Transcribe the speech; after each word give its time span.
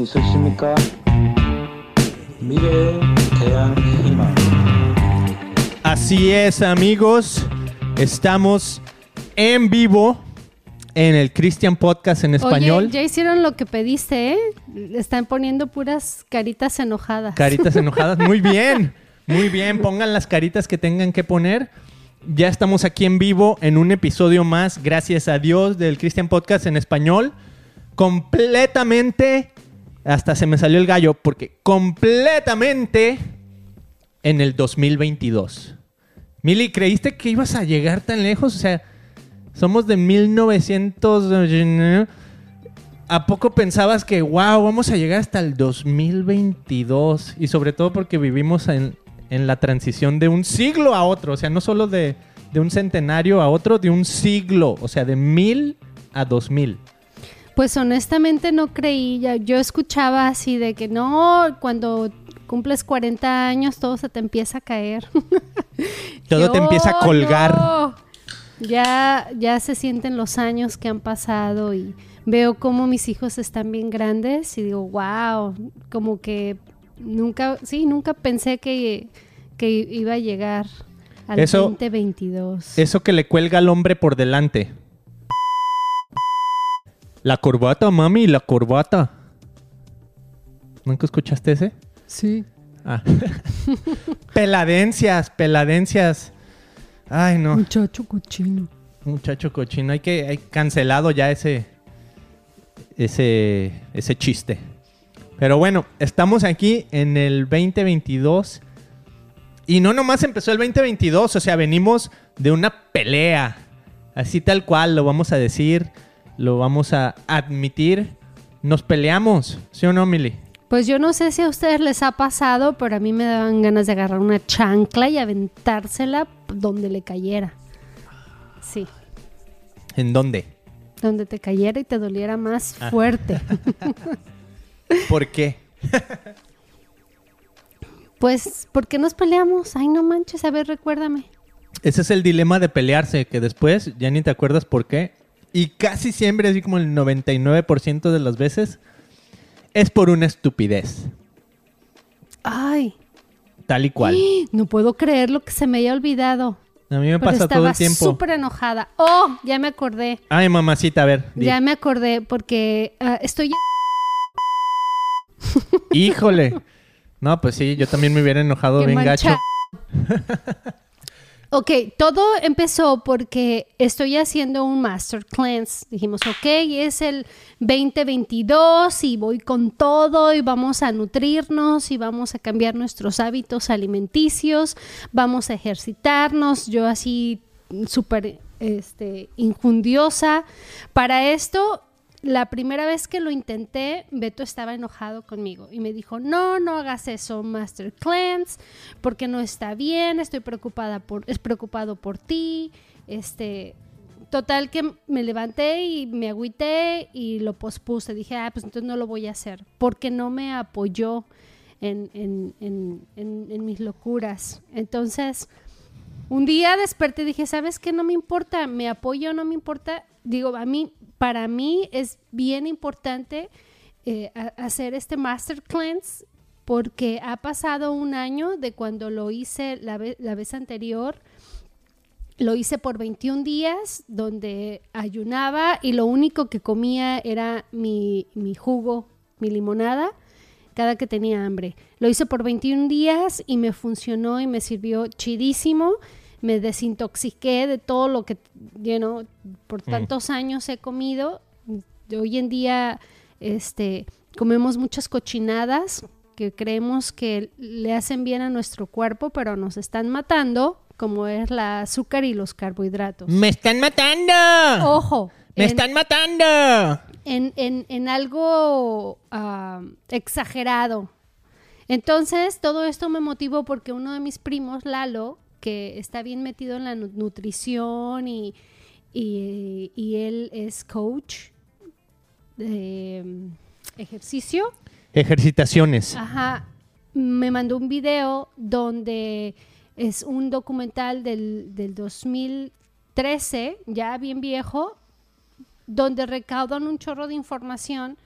분 0.00 0.02
있으십니까? 0.02 0.74
미래에 2.40 2.98
대한 3.38 3.76
희망. 4.06 4.34
Así 5.82 6.30
es, 6.32 6.62
amigos. 6.62 7.46
Estamos 7.98 8.80
en 9.36 9.68
vivo 9.68 10.18
en 10.94 11.14
el 11.14 11.30
Christian 11.30 11.76
Podcast 11.76 12.24
en 12.24 12.34
español. 12.34 12.84
Oye, 12.84 12.92
ya 12.92 13.02
hicieron 13.02 13.42
lo 13.42 13.54
que 13.54 13.66
pediste, 13.66 14.32
¿eh? 14.32 14.38
Están 14.94 15.26
poniendo 15.26 15.66
puras 15.66 16.24
caritas 16.30 16.80
enojadas. 16.80 17.34
Caritas 17.34 17.76
enojadas. 17.76 18.18
Muy 18.18 18.40
bien. 18.40 18.94
Muy 19.26 19.50
bien. 19.50 19.80
Pongan 19.80 20.14
las 20.14 20.26
caritas 20.26 20.66
que 20.68 20.78
tengan 20.78 21.12
que 21.12 21.22
poner. 21.22 21.68
Ya 22.26 22.48
estamos 22.48 22.84
aquí 22.84 23.04
en 23.04 23.18
vivo 23.18 23.58
en 23.60 23.76
un 23.76 23.92
episodio 23.92 24.42
más, 24.42 24.82
gracias 24.82 25.28
a 25.28 25.38
Dios, 25.38 25.76
del 25.76 25.98
Christian 25.98 26.28
Podcast 26.28 26.64
en 26.64 26.78
español. 26.78 27.34
Completamente. 27.94 29.52
hasta 30.03 30.35
se 30.35 30.47
me 30.47 30.57
salió 30.57 30.79
el 30.79 30.87
gallo, 30.87 31.13
porque 31.13 31.59
completamente 31.63 33.19
en 34.23 34.41
el 34.41 34.55
2022. 34.55 35.75
Mili, 36.41 36.71
¿creíste 36.71 37.15
que 37.15 37.29
ibas 37.29 37.55
a 37.55 37.63
llegar 37.63 38.01
tan 38.01 38.23
lejos? 38.23 38.55
O 38.55 38.59
sea, 38.59 38.81
somos 39.53 39.85
de 39.85 39.97
1900. 39.97 42.07
¿A 43.07 43.25
poco 43.25 43.53
pensabas 43.53 44.05
que, 44.05 44.21
wow, 44.21 44.63
vamos 44.63 44.89
a 44.89 44.95
llegar 44.95 45.19
hasta 45.19 45.39
el 45.39 45.55
2022? 45.55 47.35
Y 47.39 47.47
sobre 47.47 47.73
todo 47.73 47.93
porque 47.93 48.17
vivimos 48.17 48.67
en, 48.69 48.95
en 49.29 49.47
la 49.47 49.57
transición 49.57 50.17
de 50.17 50.29
un 50.29 50.43
siglo 50.43 50.95
a 50.95 51.03
otro. 51.03 51.33
O 51.33 51.37
sea, 51.37 51.49
no 51.49 51.61
solo 51.61 51.87
de, 51.87 52.15
de 52.53 52.59
un 52.59 52.71
centenario 52.71 53.41
a 53.41 53.49
otro, 53.49 53.77
de 53.77 53.89
un 53.89 54.05
siglo. 54.05 54.75
O 54.81 54.87
sea, 54.87 55.05
de 55.05 55.15
mil 55.15 55.77
a 56.13 56.25
dos 56.25 56.49
mil. 56.49 56.77
Pues 57.61 57.77
honestamente 57.77 58.51
no 58.51 58.73
creí. 58.73 59.19
Ya- 59.19 59.35
Yo 59.35 59.57
escuchaba 59.57 60.27
así 60.27 60.57
de 60.57 60.73
que 60.73 60.87
no, 60.87 61.57
cuando 61.59 62.09
cumples 62.47 62.83
40 62.83 63.47
años 63.47 63.77
todo 63.77 63.97
se 63.97 64.09
te 64.09 64.17
empieza 64.19 64.57
a 64.57 64.61
caer. 64.61 65.07
Todo 66.27 66.51
te 66.51 66.57
empieza 66.57 66.89
a 66.89 66.99
colgar. 67.05 67.55
no. 67.55 67.93
Ya, 68.59 69.29
ya 69.37 69.59
se 69.59 69.75
sienten 69.75 70.17
los 70.17 70.39
años 70.39 70.75
que 70.77 70.87
han 70.87 70.99
pasado 71.01 71.75
y 71.75 71.93
veo 72.25 72.55
cómo 72.55 72.87
mis 72.87 73.07
hijos 73.09 73.37
están 73.37 73.71
bien 73.71 73.91
grandes 73.91 74.57
y 74.57 74.63
digo, 74.63 74.81
wow, 74.89 75.53
como 75.91 76.19
que 76.19 76.57
nunca, 76.97 77.59
sí, 77.61 77.85
nunca 77.85 78.15
pensé 78.15 78.57
que, 78.57 79.07
que 79.57 79.69
iba 79.69 80.13
a 80.13 80.17
llegar 80.17 80.65
al 81.27 81.37
Eso- 81.37 81.61
2022. 81.69 82.79
Eso 82.79 83.01
que 83.03 83.13
le 83.13 83.27
cuelga 83.27 83.59
al 83.59 83.69
hombre 83.69 83.95
por 83.95 84.15
delante. 84.15 84.71
La 87.23 87.37
corbata, 87.37 87.89
mami, 87.91 88.27
la 88.27 88.39
corbata. 88.39 89.11
¿Nunca 90.85 91.05
escuchaste 91.05 91.51
ese? 91.51 91.71
Sí. 92.07 92.43
Ah. 92.83 93.03
peladencias, 94.33 95.29
peladencias. 95.29 96.33
Ay, 97.09 97.37
no. 97.37 97.55
Muchacho 97.57 98.03
cochino. 98.05 98.67
Muchacho 99.03 99.51
cochino, 99.51 99.93
hay 99.93 99.99
que 99.99 100.27
hay 100.27 100.37
cancelado 100.37 101.09
ya 101.09 101.31
ese 101.31 101.65
ese 102.97 103.71
ese 103.93 104.15
chiste. 104.15 104.59
Pero 105.39 105.57
bueno, 105.57 105.85
estamos 105.97 106.43
aquí 106.43 106.85
en 106.91 107.17
el 107.17 107.49
2022 107.49 108.61
y 109.65 109.79
no 109.79 109.93
nomás 109.93 110.23
empezó 110.23 110.51
el 110.51 110.57
2022, 110.57 111.35
o 111.35 111.39
sea, 111.39 111.55
venimos 111.55 112.11
de 112.37 112.51
una 112.51 112.91
pelea. 112.91 113.57
Así 114.13 114.41
tal 114.41 114.65
cual 114.65 114.95
lo 114.95 115.03
vamos 115.03 115.31
a 115.31 115.37
decir, 115.37 115.91
lo 116.37 116.57
vamos 116.57 116.93
a 116.93 117.15
admitir. 117.27 118.15
Nos 118.63 118.83
peleamos, 118.83 119.57
¿sí 119.71 119.85
o 119.87 119.93
no, 119.93 120.05
Mili? 120.05 120.35
Pues 120.67 120.87
yo 120.87 120.99
no 120.99 121.11
sé 121.13 121.31
si 121.31 121.41
a 121.41 121.49
ustedes 121.49 121.79
les 121.81 122.01
ha 122.03 122.11
pasado, 122.13 122.77
pero 122.77 122.95
a 122.95 122.99
mí 122.99 123.11
me 123.11 123.25
daban 123.25 123.61
ganas 123.61 123.87
de 123.87 123.91
agarrar 123.93 124.19
una 124.19 124.45
chancla 124.45 125.09
y 125.09 125.17
aventársela 125.17 126.27
donde 126.47 126.89
le 126.89 127.01
cayera. 127.01 127.53
Sí, 128.61 128.87
¿En 129.95 130.13
dónde? 130.13 130.45
donde 131.01 131.25
te 131.25 131.39
cayera 131.39 131.79
y 131.79 131.83
te 131.83 131.97
doliera 131.97 132.37
más 132.37 132.75
Ah. 132.79 132.91
fuerte. 132.91 133.41
¿Por 135.09 135.27
qué? 135.27 135.57
Pues, 138.19 138.67
¿por 138.71 138.87
qué 138.87 138.99
nos 138.99 139.15
peleamos? 139.15 139.75
Ay, 139.75 139.87
no 139.87 140.03
manches, 140.03 140.45
a 140.45 140.51
ver, 140.51 140.67
recuérdame. 140.67 141.25
Ese 141.81 142.01
es 142.01 142.11
el 142.11 142.21
dilema 142.21 142.59
de 142.59 142.69
pelearse, 142.69 143.25
que 143.25 143.39
después 143.39 143.93
ya 143.97 144.11
ni 144.11 144.21
te 144.21 144.29
acuerdas 144.29 144.63
por 144.65 144.85
qué. 144.85 145.13
Y 145.53 145.67
casi 145.69 146.11
siempre, 146.11 146.47
así 146.49 146.61
como 146.61 146.77
el 146.77 146.87
99% 146.95 148.11
de 148.11 148.19
las 148.19 148.37
veces, 148.37 148.79
es 149.73 149.89
por 149.89 150.09
una 150.09 150.25
estupidez. 150.25 151.05
Ay, 152.43 152.95
Tal 153.67 153.85
y 153.85 153.89
cual. 153.91 154.17
no 154.51 154.65
puedo 154.65 154.93
creer 154.95 155.29
lo 155.29 155.41
que 155.41 155.51
se 155.51 155.67
me 155.67 155.79
haya 155.79 155.93
olvidado. 155.93 156.57
A 156.89 156.95
mí 156.95 157.07
me 157.07 157.19
Pero 157.19 157.31
pasa 157.31 157.37
todo 157.39 157.45
estaba 157.47 157.69
el 157.69 157.75
tiempo. 157.77 158.03
súper 158.05 158.31
enojada. 158.31 158.89
Oh, 158.97 159.37
ya 159.43 159.59
me 159.59 159.69
acordé. 159.69 160.19
Ay, 160.29 160.49
mamacita, 160.49 161.03
a 161.03 161.05
ver. 161.05 161.23
di. 161.35 161.45
Ya 161.45 161.61
me 161.61 161.71
acordé 161.71 162.21
porque 162.21 162.95
ah, 162.99 163.17
estoy 163.21 163.51
Híjole. 165.91 166.55
No, 167.19 167.39
pues 167.41 167.55
sí, 167.55 167.75
yo 167.75 167.87
también 167.87 168.13
me 168.13 168.21
hubiera 168.21 168.41
enojado 168.41 168.81
Qué 168.81 168.87
bien 168.87 168.99
mancha- 168.99 169.29
gacho. 169.29 169.39
Ok, 171.53 171.69
todo 171.97 172.23
empezó 172.41 173.03
porque 173.03 173.67
estoy 173.77 174.15
haciendo 174.15 174.63
un 174.63 174.81
Master 174.81 175.25
Cleanse. 175.25 175.85
Dijimos, 175.89 176.21
ok, 176.25 176.45
es 176.45 177.01
el 177.01 177.25
2022 177.59 179.03
y 179.03 179.17
voy 179.17 179.37
con 179.37 179.69
todo 179.69 180.33
y 180.33 180.39
vamos 180.39 180.81
a 180.81 180.93
nutrirnos 180.93 181.91
y 181.91 181.97
vamos 181.97 182.35
a 182.35 182.39
cambiar 182.39 182.75
nuestros 182.75 183.19
hábitos 183.19 183.69
alimenticios, 183.69 184.77
vamos 185.11 185.49
a 185.49 185.55
ejercitarnos. 185.55 186.67
Yo 186.67 186.87
así 186.87 187.41
súper 187.85 188.39
este, 188.61 189.27
injundiosa. 189.35 190.45
Para 190.93 191.33
esto, 191.33 191.83
la 192.21 192.49
primera 192.49 192.85
vez 192.85 193.07
que 193.07 193.19
lo 193.19 193.31
intenté, 193.31 194.05
Beto 194.11 194.43
estaba 194.43 194.73
enojado 194.73 195.23
conmigo 195.25 195.69
y 195.71 195.79
me 195.79 195.91
dijo, 195.93 196.19
no, 196.19 196.59
no 196.59 196.77
hagas 196.77 197.07
eso, 197.07 197.41
Master 197.43 197.91
Cleanse, 197.93 198.59
porque 199.01 199.27
no 199.27 199.39
está 199.39 199.73
bien, 199.75 200.19
estoy 200.19 200.39
preocupada 200.41 200.99
por, 200.99 201.23
es 201.27 201.39
preocupado 201.39 201.95
por 201.95 202.17
ti, 202.17 202.71
este... 203.07 203.75
Total 204.29 204.69
que 204.69 204.93
me 205.07 205.23
levanté 205.23 205.83
y 205.85 206.05
me 206.07 206.29
agüité 206.29 207.09
y 207.11 207.39
lo 207.39 207.51
pospuse. 207.51 208.13
Dije, 208.13 208.37
ah, 208.37 208.49
pues 208.53 208.63
entonces 208.63 208.87
no 208.87 208.95
lo 208.95 209.05
voy 209.05 209.27
a 209.27 209.31
hacer. 209.31 209.65
Porque 209.77 210.09
no 210.09 210.29
me 210.29 210.53
apoyó 210.53 211.25
en, 211.81 212.09
en- 212.13 212.55
en- 212.61 213.05
en- 213.17 213.65
mis 213.65 213.81
locuras. 213.81 214.61
Entonces, 214.73 215.49
un 216.29 216.45
día 216.45 216.77
desperté 216.77 217.23
y 217.23 217.25
dije, 217.25 217.45
¿sabes 217.45 217.77
qué? 217.77 217.91
No 217.91 218.05
me 218.05 218.13
importa, 218.13 218.67
me 218.67 218.87
apoyo 218.87 219.33
no 219.33 219.43
me 219.43 219.53
importa. 219.53 220.05
Digo, 220.23 220.55
a 220.55 220.65
mí, 220.65 220.93
para 221.21 221.47
mí 221.47 221.87
es 221.91 222.17
bien 222.31 222.65
importante 222.65 223.51
eh, 224.07 224.31
hacer 224.57 224.95
este 224.95 225.17
Master 225.17 225.61
Cleanse 225.61 226.25
porque 226.65 227.19
ha 227.21 227.37
pasado 227.37 227.93
un 227.93 228.15
año 228.15 228.57
de 228.57 228.71
cuando 228.71 229.11
lo 229.11 229.29
hice 229.29 229.77
la, 229.83 229.99
la 230.17 230.33
vez 230.33 230.55
anterior. 230.55 231.21
Lo 232.39 232.55
hice 232.55 232.79
por 232.79 232.97
21 232.97 233.43
días 233.43 234.03
donde 234.07 234.81
ayunaba 234.93 235.77
y 235.83 235.93
lo 235.93 236.07
único 236.07 236.49
que 236.49 236.59
comía 236.59 237.19
era 237.19 237.65
mi, 237.71 238.25
mi 238.33 238.55
jugo, 238.55 239.07
mi 239.37 239.51
limonada, 239.51 240.13
cada 240.73 240.95
que 240.95 241.05
tenía 241.05 241.45
hambre. 241.45 241.75
Lo 241.99 242.09
hice 242.09 242.25
por 242.25 242.41
21 242.41 242.87
días 242.87 243.43
y 243.45 243.57
me 243.57 243.73
funcionó 243.73 244.41
y 244.41 244.47
me 244.47 244.59
sirvió 244.59 245.05
chidísimo. 245.05 245.97
Me 246.41 246.59
desintoxiqué 246.59 247.67
de 247.67 247.77
todo 247.77 248.07
lo 248.07 248.23
que, 248.25 248.37
you 248.81 248.97
know, 248.97 249.25
por 249.67 249.81
tantos 249.81 250.29
años 250.29 250.67
he 250.69 250.77
comido. 250.77 251.41
Hoy 252.11 252.37
en 252.37 252.49
día, 252.49 252.99
este, 253.39 254.05
comemos 254.37 254.77
muchas 254.77 255.07
cochinadas 255.07 256.03
que 256.35 256.51
creemos 256.53 257.11
que 257.11 257.51
le 257.57 257.93
hacen 257.93 258.23
bien 258.23 258.41
a 258.41 258.49
nuestro 258.49 258.87
cuerpo, 258.87 259.29
pero 259.29 259.55
nos 259.55 259.77
están 259.77 260.09
matando, 260.09 260.81
como 260.97 261.27
es 261.27 261.51
la 261.51 261.81
azúcar 261.81 262.23
y 262.23 262.33
los 262.33 262.53
carbohidratos. 262.53 263.29
¡Me 263.29 263.49
están 263.49 263.79
matando! 263.79 264.33
Ojo, 264.89 265.31
¡Me 265.55 265.65
en- 265.65 265.69
están 265.69 265.93
matando! 265.93 266.99
en, 267.23 267.53
en- 267.55 267.85
en 267.87 268.09
algo 268.09 269.19
ah, 269.29 269.81
exagerado. 270.09 271.09
Entonces, 271.87 272.59
todo 272.61 272.83
esto 272.85 273.09
me 273.09 273.19
motivó 273.19 273.63
porque 273.65 273.91
uno 273.93 274.13
de 274.13 274.19
mis 274.19 274.37
primos, 274.39 274.85
Lalo, 274.85 275.37
que 275.61 275.97
está 275.97 276.21
bien 276.23 276.43
metido 276.43 276.75
en 276.75 276.83
la 276.83 276.95
nu- 276.95 277.11
nutrición 277.15 278.27
y, 278.27 278.53
y- 279.13 279.91
y 279.95 280.15
él 280.17 280.49
es 280.51 280.83
coach 280.83 281.51
de 282.57 283.23
mm, 283.25 284.01
ejercicio, 284.01 284.73
Ejercitaciones. 285.13 286.15
Ajá. 286.15 286.65
Me 287.13 287.51
mandó 287.51 287.75
un 287.75 287.89
video 287.89 288.47
donde 288.55 289.55
es 289.97 290.23
un 290.23 290.49
documental 290.49 291.21
del, 291.23 291.75
del 291.75 291.93
2013, 291.93 293.77
ya 293.87 294.17
bien 294.17 294.39
viejo, 294.39 294.95
donde 295.85 296.25
recaudan 296.25 296.87
un 296.87 296.97
chorro 296.97 297.27
de 297.27 297.33
información 297.33 298.17